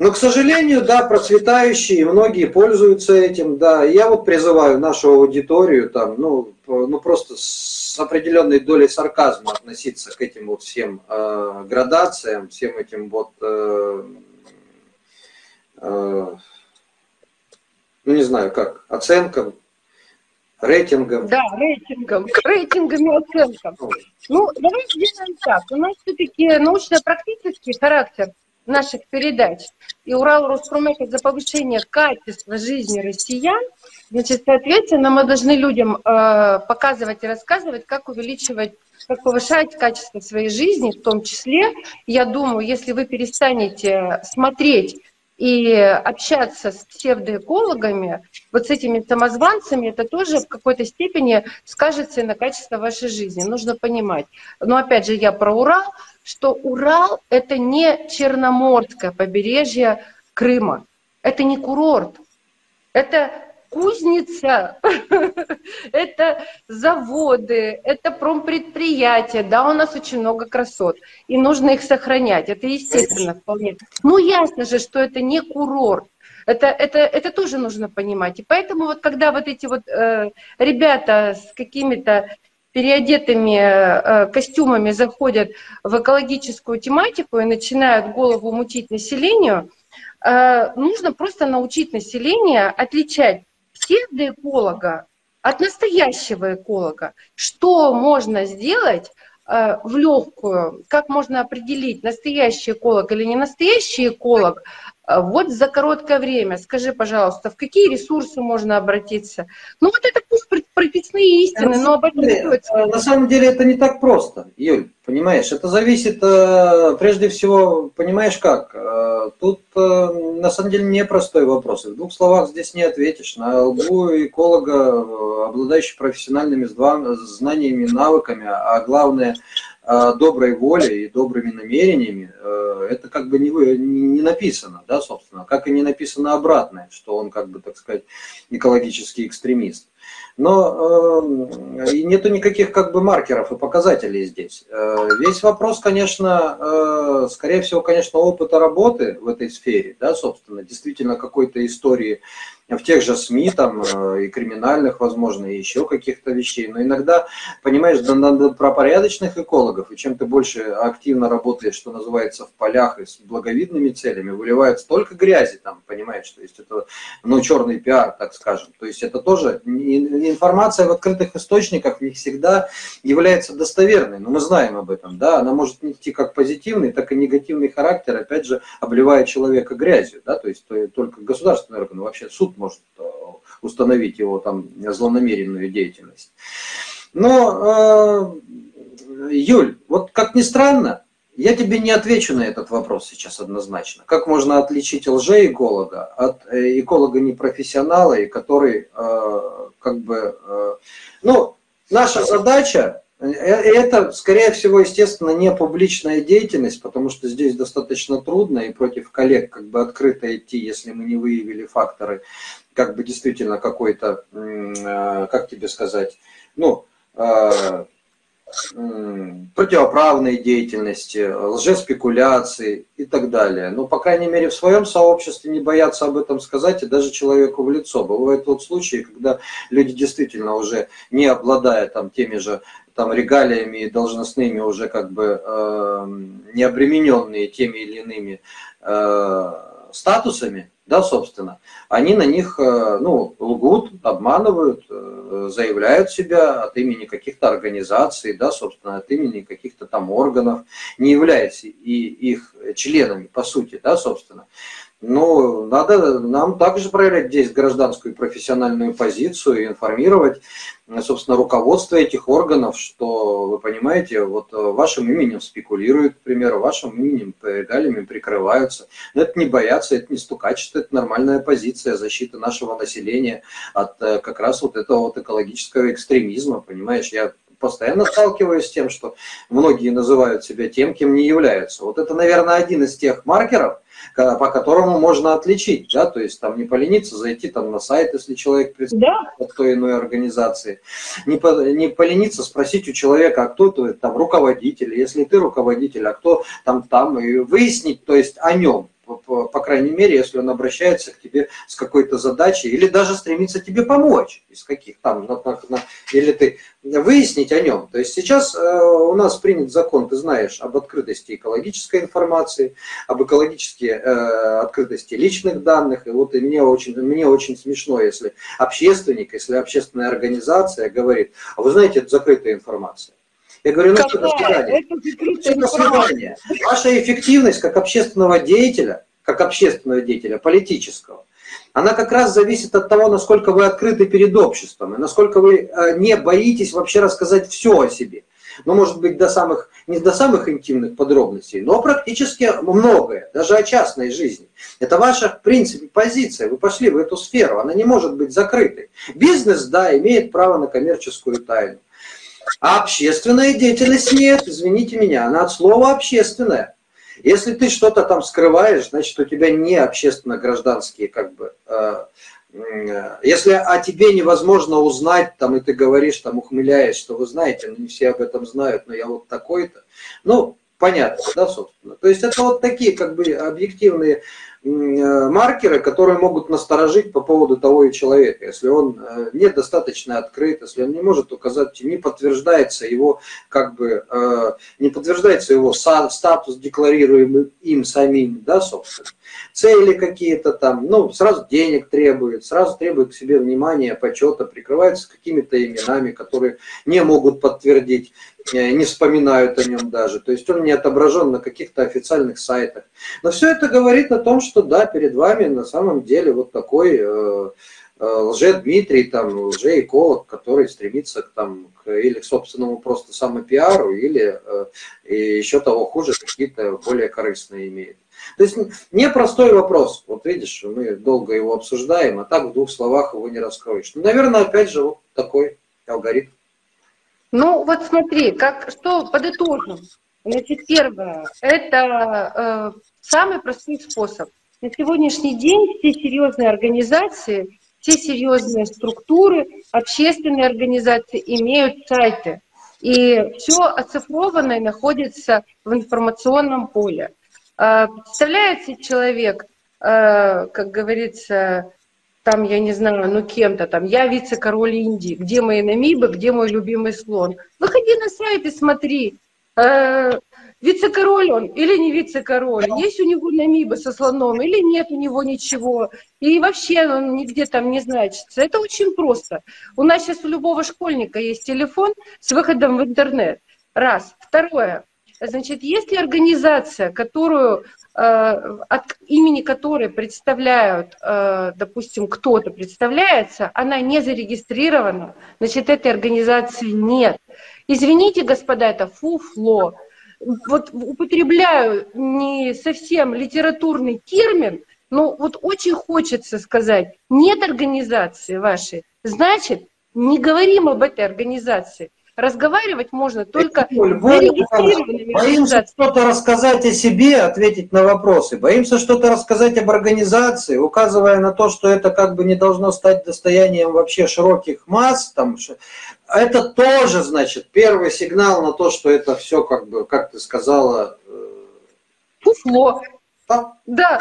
[0.01, 3.85] Но, к сожалению, да, процветающие, многие пользуются этим, да.
[3.85, 7.35] Я вот призываю нашу аудиторию там, ну, ну просто
[7.91, 14.05] с определенной долей сарказма относиться к этим вот всем э, градациям, всем этим вот, э,
[15.79, 16.37] э,
[18.05, 19.55] ну не знаю как, оценкам,
[20.61, 21.27] рейтингам.
[21.27, 23.77] Да, рейтингам, к рейтингам и оценкам.
[24.29, 25.63] Ну, давайте сделаем так.
[25.73, 28.29] У нас все-таки научно-практический характер
[28.67, 29.61] наших передач.
[30.05, 33.63] И Урал Роспромека за повышение качества жизни россиян,
[34.11, 38.75] значит, соответственно, мы должны людям э, показывать и рассказывать, как увеличивать
[39.09, 41.73] как повышать качество своей жизни, в том числе,
[42.07, 45.01] я думаю, если вы перестанете смотреть
[45.41, 52.35] и общаться с псевдоэкологами, вот с этими самозванцами, это тоже в какой-то степени скажется на
[52.35, 53.43] качество вашей жизни.
[53.43, 54.27] Нужно понимать.
[54.61, 55.95] Но опять же, я про Урал,
[56.31, 60.87] что Урал– это не Черноморское побережье Крыма.
[61.23, 62.17] Это не курорт.
[62.93, 63.31] Это
[63.69, 64.79] кузница,
[65.93, 70.97] это заводы, это промпредприятия, да, у нас очень много красот,
[71.29, 73.77] и нужно их сохранять, это естественно вполне.
[74.03, 76.09] Ну, ясно же, что это не курорт,
[76.47, 78.41] Это, это, это тоже нужно понимать.
[78.41, 82.29] И поэтому вот когда вот эти вот э, ребята с какими-то
[82.73, 85.51] переодетыми э, костюмами заходят
[85.83, 89.71] в экологическую тематику и начинают голову мутить населению,
[90.25, 93.43] э, нужно просто научить население отличать
[93.75, 95.07] псевдоэколога
[95.43, 97.15] от настоящего эколога.
[97.35, 99.11] Что можно сделать
[99.47, 104.63] э, в легкую, как можно определить, настоящий эколог или не настоящий эколог,
[105.19, 106.59] вот за короткое время.
[106.59, 109.47] Скажи, пожалуйста, в какие ресурсы можно обратиться?
[109.81, 113.75] Ну вот это пусть прописные истины, но об этом э, На самом деле это не
[113.75, 115.53] так просто, Юль, понимаешь?
[115.53, 118.75] Это зависит прежде всего, понимаешь как?
[119.41, 121.85] Тут на самом деле непростой вопрос.
[121.85, 123.37] В двух словах здесь не ответишь.
[123.37, 129.37] На лбу эколога, обладающий профессиональными знаниями, навыками, а главное
[130.19, 132.33] доброй волей и добрыми намерениями,
[132.89, 137.31] это как бы не, не написано, да, собственно, как и не написано обратное, что он
[137.31, 138.05] как бы, так сказать,
[138.51, 139.90] экологический экстремист.
[140.37, 144.65] Но э, нету никаких как бы маркеров и показателей здесь.
[144.71, 150.63] Э, весь вопрос, конечно, э, скорее всего, конечно, опыта работы в этой сфере, да, собственно,
[150.63, 152.21] действительно какой-то истории
[152.77, 156.69] в тех же СМИ, там, э, и криминальных, возможно, и еще каких-то вещей.
[156.69, 157.27] Но иногда,
[157.63, 162.99] понимаешь, надо про порядочных экологов, и чем ты больше активно работаешь, что называется, в полях
[162.99, 166.87] и с благовидными целями, выливают столько грязи там, понимаешь, то есть это,
[167.25, 168.69] ну, черный пиар, так скажем.
[168.79, 169.61] То есть это тоже,
[170.07, 172.69] информация в открытых источниках не всегда
[173.03, 177.17] является достоверной, но мы знаем об этом, да, она может нести как позитивный, так и
[177.17, 182.57] негативный характер, опять же, обливая человека грязью, да, то есть только государственный орган, вообще суд
[182.57, 183.03] может э,
[183.63, 186.33] установить его там злонамеренную деятельность.
[187.13, 191.05] Но, э, Юль, вот как ни странно,
[191.43, 194.05] я тебе не отвечу на этот вопрос сейчас однозначно.
[194.07, 198.89] Как можно отличить лжеэколога от э, эколога непрофессионала, и который
[199.79, 200.37] как бы...
[201.23, 201.57] Ну,
[201.89, 208.73] наша задача это, скорее всего, естественно, не публичная деятельность, потому что здесь достаточно трудно и
[208.73, 212.23] против коллег как бы открыто идти, если мы не выявили факторы
[212.73, 216.19] как бы действительно какой-то, э, как тебе сказать,
[216.57, 217.85] ну, э,
[219.55, 223.71] противоправной деятельности, лжеспекуляции и так далее.
[223.71, 227.63] Но, по крайней мере, в своем сообществе не боятся об этом сказать и даже человеку
[227.63, 228.05] в лицо.
[228.05, 229.39] Бывают вот случаи, когда
[229.71, 232.61] люди действительно уже не обладая там теми же
[232.95, 236.07] там регалиями и должностными уже как бы э,
[236.53, 238.41] не обремененные теми или иными
[238.83, 239.53] э,
[239.93, 247.05] статусами, да, собственно, они на них, э, ну, лгут, обманывают, э, заявляют себя от имени
[247.05, 250.63] каких-то организаций, да, собственно, от имени каких-то там органов,
[250.99, 254.49] не являясь и их членами, по сути, да, собственно.
[255.01, 260.43] Но надо нам также проявлять здесь гражданскую и профессиональную позицию и информировать,
[261.01, 267.35] собственно, руководство этих органов, что, вы понимаете, вот вашим именем спекулируют, к примеру, вашим именем
[267.43, 268.89] регалиями прикрываются.
[269.15, 273.43] Но это не бояться, это не стукачество, это нормальная позиция защиты нашего населения
[273.73, 277.09] от э, как раз вот этого вот экологического экстремизма, понимаешь?
[277.09, 279.15] Я постоянно сталкиваюсь с тем, что
[279.49, 281.85] многие называют себя тем, кем не являются.
[281.85, 283.81] Вот это, наверное, один из тех маркеров,
[284.17, 288.35] по которому можно отличить, да, то есть там не полениться, зайти там на сайт, если
[288.35, 289.45] человек представляет да.
[289.45, 290.81] от той иной организации,
[291.27, 296.07] не, по, не полениться спросить у человека, а кто ты, там руководитель, если ты руководитель,
[296.07, 300.51] а кто там там, и выяснить, то есть о нем, по, крайней мере, если он
[300.51, 305.29] обращается к тебе с какой-то задачей, или даже стремится тебе помочь, из каких там,
[306.13, 307.89] или ты выяснить о нем.
[307.93, 312.75] То есть сейчас э, у нас принят закон, ты знаешь, об открытости экологической информации,
[313.07, 316.07] об экологической э, открытости личных данных.
[316.07, 321.63] И вот и мне очень, мне очень смешно, если общественник, если общественная организация говорит, а
[321.63, 323.15] вы знаете, это закрытая информация.
[323.65, 324.85] Я говорю, ну что, до свидания.
[325.41, 326.37] Все, до свидания.
[326.65, 331.25] Ваша эффективность как общественного деятеля, как общественного деятеля, политического,
[331.73, 335.99] она как раз зависит от того, насколько вы открыты перед обществом, и насколько вы э,
[335.99, 338.25] не боитесь вообще рассказать все о себе.
[338.65, 343.63] Ну, может быть, до самых, не до самых интимных подробностей, но практически многое, даже о
[343.63, 344.49] частной жизни.
[344.81, 346.49] Это ваша, в принципе, позиция.
[346.49, 348.91] Вы пошли в эту сферу, она не может быть закрытой.
[349.15, 351.79] Бизнес, да, имеет право на коммерческую тайну.
[352.61, 356.75] А общественная деятельность нет, извините меня, она от слова общественная.
[357.23, 362.05] Если ты что-то там скрываешь, значит у тебя не общественно-гражданские как бы э,
[362.53, 367.69] э, если о тебе невозможно узнать, там, и ты говоришь, там, ухмыляясь, что вы знаете,
[367.69, 369.85] ну, не все об этом знают, но я вот такой-то.
[370.25, 371.97] Ну, понятно, да, собственно.
[371.97, 374.23] То есть это вот такие как бы объективные
[374.63, 378.45] маркеры, которые могут насторожить по поводу того и человека.
[378.45, 384.05] Если он э, недостаточно открыт, если он не может указать, не подтверждается его, как бы,
[384.09, 389.09] э, не подтверждается его статус, декларируемый им самим, да, собственно,
[389.55, 395.57] цели какие-то там, ну, сразу денег требует, сразу требует к себе внимания, почета, прикрывается какими-то
[395.57, 400.21] именами, которые не могут подтвердить Э, не вспоминают о нем даже.
[400.21, 402.85] То есть он не отображен на каких-то официальных сайтах.
[403.23, 406.97] Но все это говорит о том, что да, перед вами на самом деле вот такой
[406.99, 407.51] э,
[407.99, 414.41] э, лже-Дмитрий, там, лже-эколог, который стремится к, там, к, или к собственному просто самопиару, или
[414.45, 414.67] э,
[415.05, 417.97] еще того хуже, какие-то более корыстные имеет.
[418.37, 418.57] То есть
[418.93, 420.05] непростой вопрос.
[420.07, 423.93] Вот видишь, мы долго его обсуждаем, а так в двух словах его не раскроешь.
[423.95, 426.31] Ну, наверное, опять же, вот такой алгоритм.
[427.33, 429.79] Ну, вот смотри, как, что подытожим.
[430.25, 434.29] Значит, первое, это э, самый простой способ.
[434.61, 442.43] На сегодняшний день все серьезные организации, все серьезные структуры, общественные организации имеют сайты.
[442.81, 447.15] И все оцифрованное находится в информационном поле.
[447.57, 449.45] Э, представляете, человек,
[449.81, 451.73] э, как говорится,
[452.31, 456.49] там, я не знаю, ну кем-то там, я вице-король Индии, где мои намибы, где мой
[456.49, 457.37] любимый слон.
[457.59, 459.17] Выходи на сайт и смотри,
[459.57, 460.13] э,
[460.61, 465.25] вице-король он или не вице-король, есть у него намибы со слоном или нет у него
[465.25, 468.43] ничего, и вообще он нигде там не значится.
[468.43, 469.43] Это очень просто.
[469.77, 473.41] У нас сейчас у любого школьника есть телефон с выходом в интернет.
[473.75, 474.15] Раз.
[474.21, 474.85] Второе.
[475.21, 483.81] Значит, есть ли организация, которую Э, от имени которой представляют, э, допустим, кто-то представляется, она
[483.81, 487.19] не зарегистрирована, значит, этой организации нет.
[487.67, 489.75] Извините, господа, это фуфло.
[490.49, 499.67] Вот употребляю не совсем литературный термин, но вот очень хочется сказать, нет организации вашей, значит,
[499.95, 501.91] не говорим об этой организации.
[502.17, 508.37] Разговаривать можно только Боимся что-то рассказать о себе, ответить на вопросы.
[508.39, 513.05] Боимся что-то рассказать об организации, указывая на то, что это как бы не должно стать
[513.05, 515.13] достоянием вообще широких масс.
[515.13, 515.37] Там,
[516.09, 520.99] это тоже, значит, первый сигнал на то, что это все, как бы, как ты сказала...
[521.07, 521.45] Э,
[522.21, 522.83] Фуфло.
[523.29, 524.01] Да, да.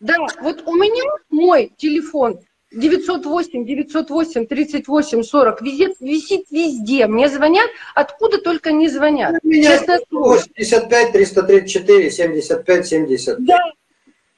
[0.00, 0.16] да.
[0.40, 2.40] Вот у меня мой телефон
[2.74, 7.06] 908, 908, 38, 40 висит, висит везде.
[7.06, 9.36] Мне звонят, откуда только не звонят.
[9.42, 13.44] У меня Честно 65, 334, 75, 70.
[13.44, 13.58] Да.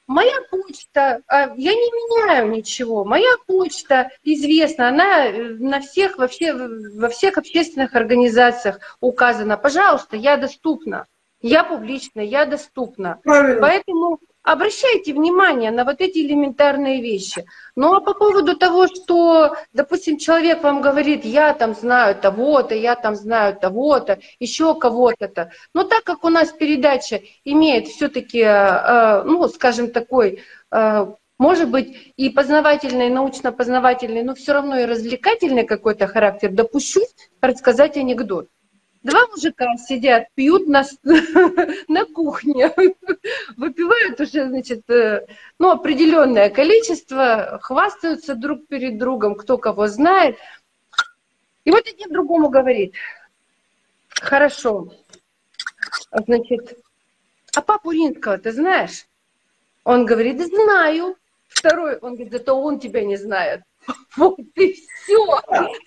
[0.07, 3.03] Моя почта, а, я не меняю ничего.
[3.03, 9.57] Моя почта известна, она э, на всех, вообще, во всех общественных организациях указана.
[9.57, 11.07] Пожалуйста, я доступна.
[11.41, 13.19] Я публична, я доступна.
[13.23, 13.61] Правильно.
[13.61, 17.45] Поэтому Обращайте внимание на вот эти элементарные вещи.
[17.75, 22.95] Ну а по поводу того, что, допустим, человек вам говорит, я там знаю того-то, я
[22.95, 25.51] там знаю того-то, еще кого-то-то.
[25.73, 31.07] Но так как у нас передача имеет все-таки, э, ну, скажем, такой э,
[31.39, 37.97] может быть, и познавательный, и научно-познавательный, но все равно и развлекательный какой-то характер, допущусь рассказать
[37.97, 38.47] анекдот.
[39.05, 40.83] Два мужика сидят, пьют на,
[41.87, 42.73] на кухне,
[43.55, 45.27] выпивают уже, значит, э,
[45.59, 50.37] ну, определенное количество, хвастаются друг перед другом, кто кого знает.
[51.65, 52.95] И вот один другому говорит,
[54.09, 54.91] хорошо,
[56.25, 56.79] значит,
[57.55, 59.05] а папу Римского ты знаешь?
[59.83, 61.15] Он говорит, знаю.
[61.47, 63.61] Второй, он говорит, зато он тебя не знает.
[64.17, 65.25] Вот и все,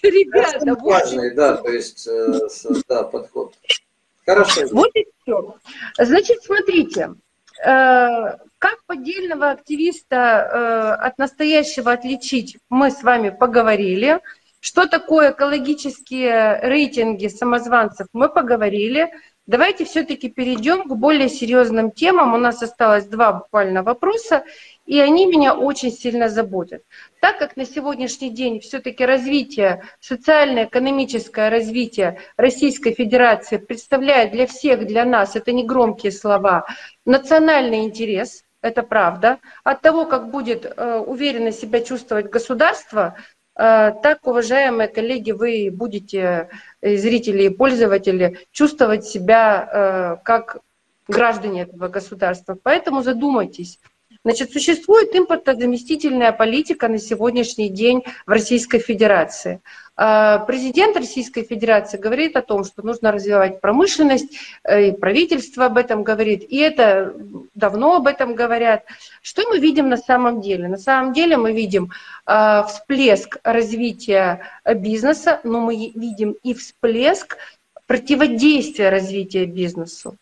[0.03, 0.59] ребята.
[0.67, 2.41] Вот важный, да, то есть, э,
[2.89, 3.55] да, подход.
[4.27, 4.63] Хорошо.
[4.73, 5.57] Вот и все.
[5.99, 7.15] Значит, смотрите,
[7.65, 14.21] э, как поддельного активиста э, от настоящего отличить, мы с вами поговорили.
[14.61, 19.11] Что такое экологические рейтинги самозванцев, мы поговорили.
[19.47, 22.35] Давайте все-таки перейдем к более серьезным темам.
[22.35, 24.45] У нас осталось два буквально вопроса,
[24.89, 26.82] и они меня очень сильно заботят.
[27.20, 35.05] Так как на сегодняшний день все-таки развитие, социально-экономическое развитие Российской Федерации представляет для всех, для
[35.05, 36.64] нас, это не громкие слова,
[37.05, 39.41] национальный интерес, это правда.
[39.62, 43.14] От того, как будет э, уверенно себя чувствовать государство,
[43.56, 46.48] э, так, уважаемые коллеги, вы будете,
[46.81, 50.60] э, зрители и пользователи, чувствовать себя как
[51.09, 52.56] граждане этого государства.
[52.62, 53.78] Поэтому задумайтесь,
[54.24, 59.61] Значит, существует импортозаместительная политика на сегодняшний день в Российской Федерации.
[60.01, 65.77] А, президент Российской Федерации говорит о том, что нужно развивать промышленность, э, и правительство об
[65.77, 67.15] этом говорит, и это
[67.55, 68.85] давно об этом говорят.
[69.23, 70.69] Что мы видим на самом деле?
[70.69, 71.90] На самом деле мы видим
[72.27, 77.36] а, всплеск развития бизнеса, но мы видим и всплеск
[77.86, 80.16] противодействия развития бизнесу.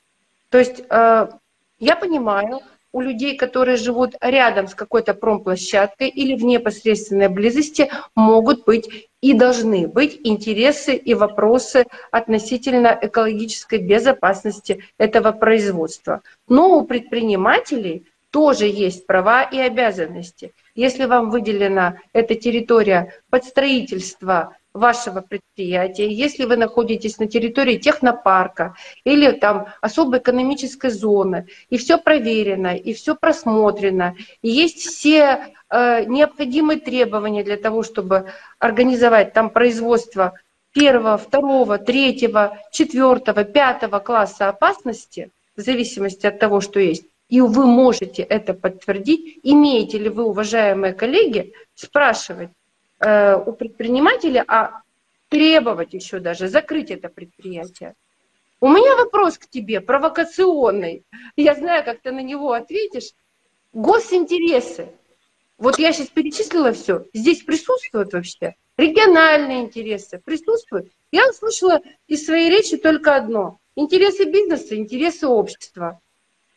[0.48, 1.30] То есть а,
[1.78, 2.60] я понимаю,
[2.96, 9.34] у людей, которые живут рядом с какой-то промплощадкой или в непосредственной близости, могут быть и
[9.34, 16.22] должны быть интересы и вопросы относительно экологической безопасности этого производства.
[16.48, 20.54] Но у предпринимателей тоже есть права и обязанности.
[20.74, 28.74] Если вам выделена эта территория под строительство вашего предприятия, если вы находитесь на территории технопарка
[29.04, 36.04] или там особой экономической зоны, и все проверено, и все просмотрено, и есть все э,
[36.04, 40.34] необходимые требования для того, чтобы организовать там производство
[40.72, 47.66] первого, второго, третьего, четвертого, пятого класса опасности, в зависимости от того, что есть, и вы
[47.66, 52.50] можете это подтвердить, имеете ли вы, уважаемые коллеги, спрашивать,
[53.06, 54.82] Э, у предпринимателя, а
[55.28, 57.94] требовать еще даже закрыть это предприятие.
[58.60, 61.04] У меня вопрос к тебе, провокационный.
[61.36, 63.12] Я знаю, как ты на него ответишь.
[63.72, 64.88] Госинтересы.
[65.56, 67.04] Вот я сейчас перечислила все.
[67.14, 70.90] Здесь присутствуют вообще региональные интересы, присутствуют.
[71.12, 73.60] Я услышала из своей речи только одно.
[73.76, 76.00] Интересы бизнеса, интересы общества.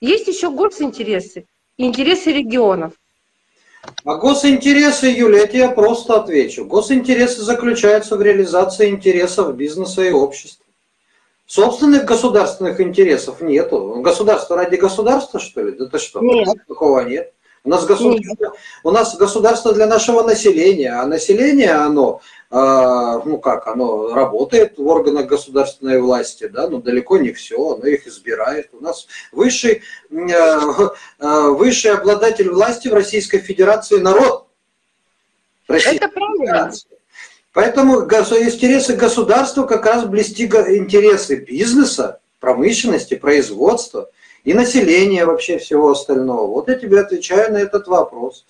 [0.01, 1.45] Есть еще госинтересы,
[1.77, 2.93] интересы регионов.
[4.03, 6.65] А госинтересы, Юля, я тебе просто отвечу.
[6.65, 10.65] Госинтересы заключаются в реализации интересов бизнеса и общества.
[11.45, 14.01] Собственных государственных интересов нету.
[14.01, 15.71] Государство ради государства, что ли?
[15.71, 16.21] Да ты что?
[16.21, 16.47] Нет.
[16.67, 17.33] Такого нет.
[17.63, 18.53] У нас, государство,
[18.83, 22.21] у нас государство для нашего населения, а население, оно
[23.25, 28.07] ну как, оно работает в органах государственной власти, да, но далеко не все, оно их
[28.07, 28.69] избирает.
[28.73, 30.15] У нас высший, э,
[31.19, 34.47] э, высший обладатель власти в Российской Федерации народ.
[35.67, 36.45] Российской Это правильно.
[36.45, 36.87] Федерации.
[37.53, 38.01] Поэтому
[38.41, 44.09] интересы государства как раз блести интересы бизнеса, промышленности, производства–
[44.49, 46.47] и население вообще всего остального.
[46.47, 48.47] Вот я тебе отвечаю на этот вопрос.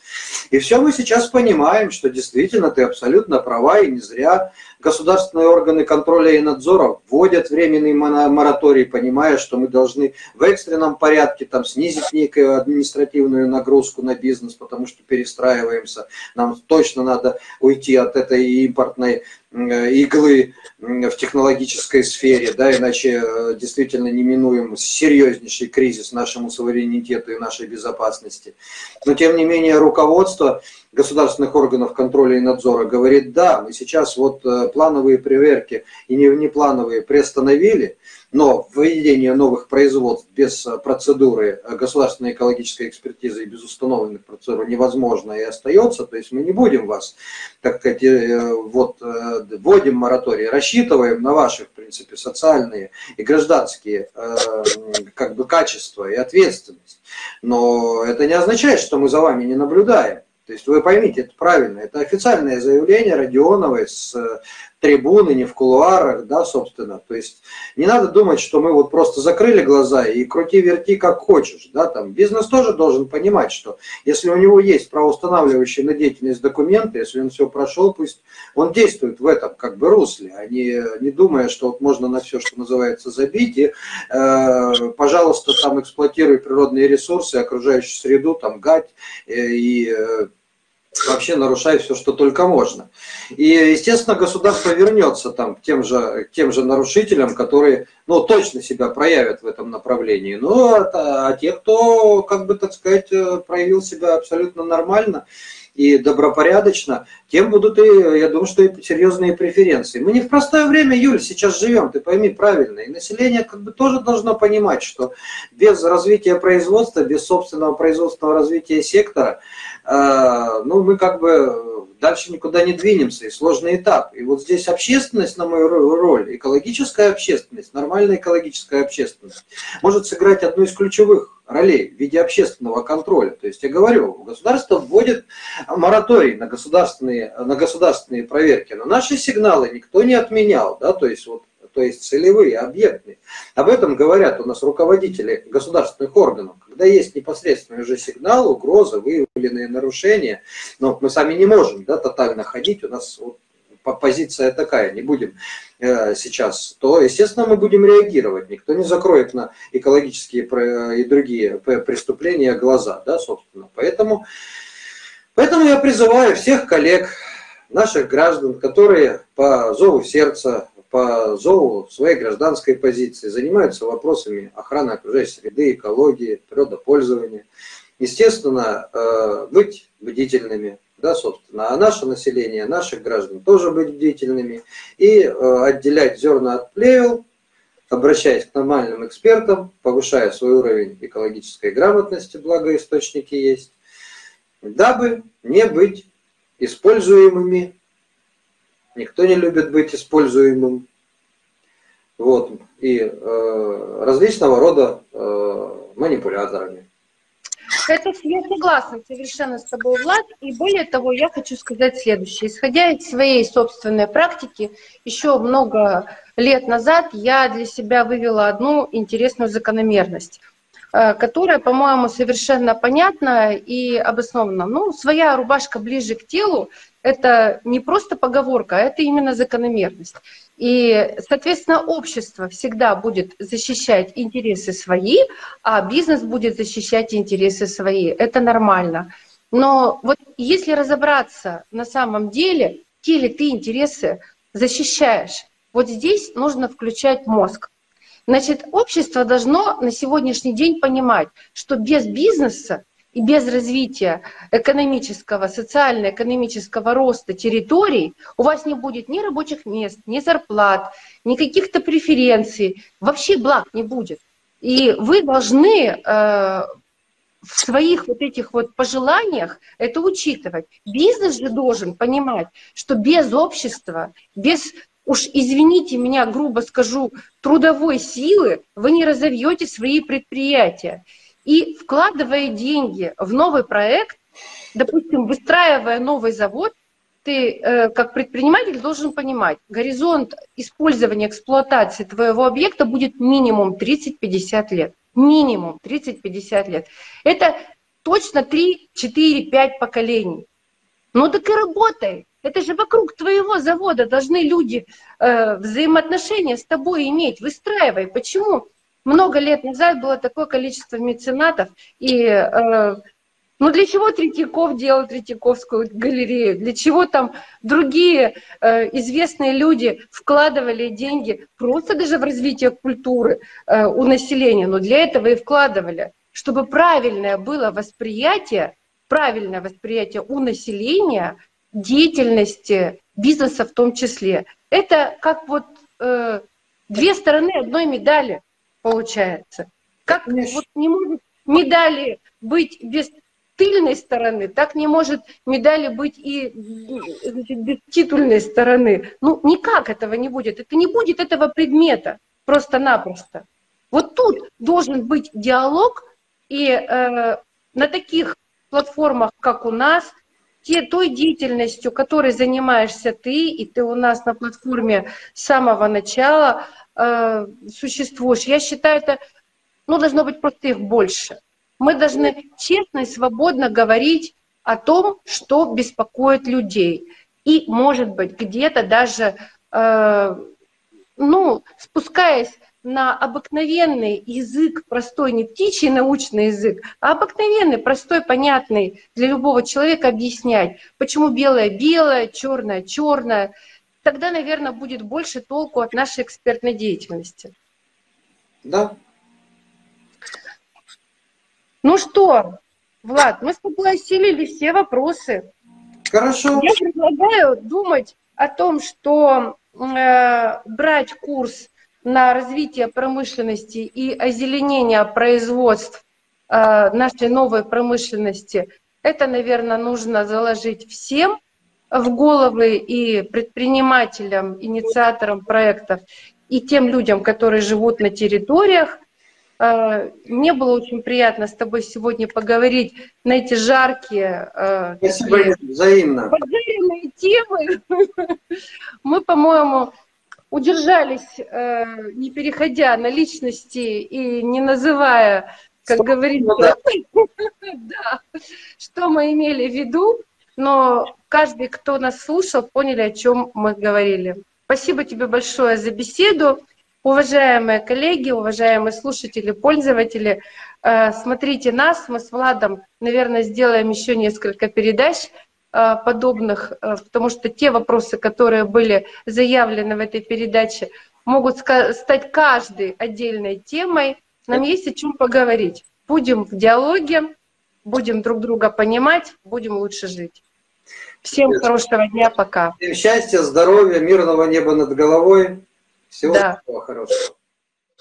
[0.50, 5.84] И все мы сейчас понимаем, что действительно ты абсолютно права, и не зря государственные органы
[5.84, 12.14] контроля и надзора вводят временный мораторий, понимая, что мы должны в экстренном порядке там, снизить
[12.14, 16.08] некую административную нагрузку на бизнес, потому что перестраиваемся.
[16.34, 24.08] Нам точно надо уйти от этой импортной иглы в технологической сфере, да, иначе э, действительно
[24.08, 28.54] неминуем серьезнейший кризис нашему суверенитету и нашей безопасности.
[29.06, 34.44] Но тем не менее руководство государственных органов контроля и надзора говорит, да, мы сейчас вот
[34.44, 37.98] э, плановые проверки и неплановые приостановили,
[38.32, 44.68] но введение новых производств без э, процедуры э, государственной экологической экспертизы и без установленных процедур
[44.68, 46.08] невозможно и остается.
[46.08, 47.16] То есть мы не будем вас,
[47.62, 48.00] так сказать,
[48.74, 54.10] вот, вводим мораторий, рассчитываем на ваши, в принципе, социальные и гражданские
[55.14, 57.00] как бы качества и ответственность.
[57.42, 60.22] Но это не означает, что мы за вами не наблюдаем.
[60.50, 64.16] То есть вы поймите, это правильно, это официальное заявление Родионовой с
[64.80, 67.02] трибуны, не в кулуарах, да, собственно.
[67.08, 67.42] То есть
[67.76, 72.14] не надо думать, что мы вот просто закрыли глаза и крути-верти как хочешь, да, там
[72.14, 77.30] бизнес тоже должен понимать, что если у него есть правоустанавливающие на деятельность документы, если он
[77.30, 78.24] все прошел, пусть
[78.56, 82.22] он действует в этом как бы русле, а не, не думая, что вот можно на
[82.22, 83.74] все, что называется, забить и,
[84.10, 88.90] э, пожалуйста, там эксплуатируй природные ресурсы, окружающую среду, там гать
[89.28, 90.28] э, и э,
[91.08, 92.90] вообще нарушать все, что только можно.
[93.30, 98.62] И, естественно, государство вернется там к тем же, к тем же нарушителям, которые ну, точно
[98.62, 100.36] себя проявят в этом направлении.
[100.36, 105.26] Но а, а те, кто, как бы так сказать, э, проявил себя абсолютно нормально,
[105.80, 110.02] и добропорядочно, тем будут и, я думаю, что и серьезные преференции.
[110.02, 112.80] Мы не в простое время, Юль, сейчас живем, ты пойми правильно.
[112.82, 115.14] И население как бы тоже должно понимать, что
[115.52, 119.40] без развития производства, без собственного производственного развития сектора,
[119.90, 124.16] ну, мы как бы дальше никуда не двинемся, и сложный этап.
[124.16, 129.46] И вот здесь общественность, на мою роль, экологическая общественность, нормальная экологическая общественность,
[129.82, 133.32] может сыграть одну из ключевых ролей в виде общественного контроля.
[133.32, 135.26] То есть я говорю, государство вводит
[135.68, 140.78] мораторий на государственные, на государственные проверки, но наши сигналы никто не отменял.
[140.80, 140.94] Да?
[140.94, 141.44] То есть вот
[141.74, 143.18] то есть целевые, объектные.
[143.56, 146.58] Об этом говорят у нас руководители государственных органов.
[146.68, 150.44] Когда есть непосредственный уже сигнал, угроза, выявленные нарушения,
[150.80, 153.38] но мы сами не можем да, тотально ходить, у нас вот
[154.02, 155.36] позиция такая, не будем
[155.80, 158.50] э, сейчас, то, естественно, мы будем реагировать.
[158.50, 160.44] Никто не закроет на экологические
[160.98, 163.70] и другие преступления глаза, да, собственно.
[163.74, 164.26] Поэтому,
[165.34, 167.10] поэтому я призываю всех коллег,
[167.70, 175.42] наших граждан, которые по зову сердца, по зову своей гражданской позиции занимаются вопросами охраны окружающей
[175.42, 177.46] среды, экологии, природопользования.
[178.00, 184.64] Естественно, э, быть бдительными, да, собственно, а наше население, наших граждан тоже быть бдительными
[184.98, 187.26] и э, отделять зерна от плевел,
[187.90, 193.72] обращаясь к нормальным экспертам, повышая свой уровень экологической грамотности, благо источники есть,
[194.62, 196.06] дабы не быть
[196.60, 197.79] используемыми.
[199.00, 200.86] Никто не любит быть используемым.
[202.18, 202.52] Вот.
[202.80, 206.86] И э, различного рода э, манипуляторами.
[207.88, 210.26] Это я согласна совершенно с тобой, Влад.
[210.42, 212.50] И более того, я хочу сказать следующее.
[212.50, 214.72] Исходя из своей собственной практики,
[215.06, 216.06] еще много
[216.36, 220.42] лет назад я для себя вывела одну интересную закономерность
[220.92, 224.66] которая, по-моему, совершенно понятна и обоснована.
[224.66, 226.70] Ну, своя рубашка ближе к телу–
[227.04, 230.16] это не просто поговорка, а это именно закономерность.
[230.58, 235.18] И, соответственно, общество всегда будет защищать интересы свои,
[235.64, 238.08] а бизнес будет защищать интересы свои.
[238.08, 239.14] Это нормально.
[239.52, 244.20] Но вот если разобраться на самом деле, те ли ты интересы
[244.54, 247.70] защищаешь, вот здесь нужно включать мозг.
[248.30, 256.94] Значит, общество должно на сегодняшний день понимать, что без бизнеса и без развития экономического, социально-экономического
[256.94, 260.94] роста территорий у вас не будет ни рабочих мест, ни зарплат,
[261.26, 264.20] ни каких-то преференций, вообще благ не будет.
[264.62, 266.68] И вы должны э, в
[267.48, 270.66] своих вот этих вот пожеланиях это учитывать.
[270.86, 274.72] Бизнес же должен понимать, что без общества, без
[275.10, 277.12] уж извините меня, грубо скажу,
[277.42, 281.04] трудовой силы вы не разовьете свои предприятия.
[281.46, 284.20] И вкладывая деньги в новый проект,
[284.76, 286.74] допустим, выстраивая новый завод,
[287.24, 294.94] ты э, как предприниматель должен понимать, горизонт использования, эксплуатации твоего объекта будет минимум 30-50 лет.
[295.16, 296.88] Минимум 30-50 лет.
[297.24, 297.56] Это
[298.04, 300.46] точно 3, 4, 5 поколений.
[301.14, 302.28] Ну так и работай.
[302.42, 304.86] Это же вокруг твоего завода должны люди
[305.20, 307.42] э, взаимоотношения с тобой иметь.
[307.42, 308.08] Выстраивай.
[308.08, 308.70] Почему?
[309.06, 312.96] много лет назад было такое количество меценатов, и э,
[313.60, 316.58] ну для чего Третьяков делал Третьяковскую галерею?
[316.58, 323.86] Для чего там другие э, известные люди вкладывали деньги просто даже в развитие культуры э,
[323.86, 324.68] у населения?
[324.68, 328.76] Но для этого и вкладывали, чтобы правильное было восприятие,
[329.08, 331.38] правильное восприятие у населения
[331.72, 334.46] деятельности бизнеса в том числе.
[334.70, 335.66] Это как вот
[336.00, 336.42] э,
[336.88, 338.42] две стороны одной медали
[338.82, 339.70] получается.
[340.06, 343.10] Как вот не может медали быть без
[343.56, 349.12] тыльной стороны, так не может медали быть и без титульной стороны.
[349.22, 350.60] Ну, никак этого не будет.
[350.60, 353.46] Это не будет этого предмета просто-напросто.
[353.92, 356.04] Вот тут должен быть диалог,
[356.48, 357.38] и э,
[357.74, 358.36] на таких
[358.70, 360.12] платформах, как у нас,
[360.70, 366.68] те, той деятельностью, которой занимаешься ты, и ты у нас на платформе с самого начала,
[366.96, 368.44] э, существуешь.
[368.44, 369.18] Я считаю, это
[369.88, 371.40] ну, должно быть просто их больше.
[371.80, 377.08] Мы должны честно и свободно говорить о том, что беспокоит людей.
[377.46, 379.38] И, может быть, где-то даже,
[379.72, 380.36] э,
[381.18, 389.28] ну, спускаясь на обыкновенный язык, простой, не птичий научный язык, а обыкновенный, простой, понятный для
[389.28, 393.54] любого человека объяснять, почему белое белое, черное черное,
[394.04, 397.54] тогда, наверное, будет больше толку от нашей экспертной деятельности.
[398.64, 398.96] Да.
[401.84, 402.60] Ну что,
[403.04, 405.52] Влад, мы с тобой осилили все вопросы.
[406.12, 406.60] Хорошо.
[406.64, 411.70] Я предлагаю думать о том, что э, брать курс
[412.04, 416.04] на развитие промышленности и озеленение производств
[416.48, 418.70] э, нашей новой промышленности,
[419.02, 421.40] это, наверное, нужно заложить всем–
[421.90, 426.02] в головы и предпринимателям, инициаторам проектов,
[426.48, 429.00] и тем людям, которые живут на территориях.
[429.60, 432.94] Э, мне было очень приятно с тобой сегодня поговорить
[433.24, 436.32] на эти жаркие, э, Спасибо, взаимно.
[437.16, 437.82] темы.
[439.04, 439.94] Мы, по-моему,
[440.50, 445.56] удержались, э, не переходя на личности и не называя,
[445.86, 446.76] как говорится,
[447.62, 448.22] да,
[448.78, 450.22] что мы имели в виду,
[450.56, 454.44] но каждый, кто нас слушал, поняли, о чем мы говорили.
[454.66, 456.60] Спасибо тебе большое за беседу.
[457.02, 460.42] Уважаемые коллеги, уважаемые слушатели, пользователи,
[460.82, 462.10] э, смотрите нас.
[462.10, 465.30] Мы с Владом, наверное, сделаем еще несколько передач
[465.72, 470.90] подобных, э, потому что те вопросы, которые были заявлены в этой передаче,
[471.26, 474.18] могут стать каждой отдельной темой.
[474.48, 475.86] Нам есть о чем поговорить.
[476.08, 477.36] Будем в диалоге,
[477.86, 480.44] будем друг друга понимать, будем лучше жить.
[481.22, 482.74] Всем хорошего дня, пока.
[482.80, 485.64] Всем счастья, здоровья, мирного неба над головой.
[486.10, 486.62] Всего да.
[486.66, 487.36] хорошего.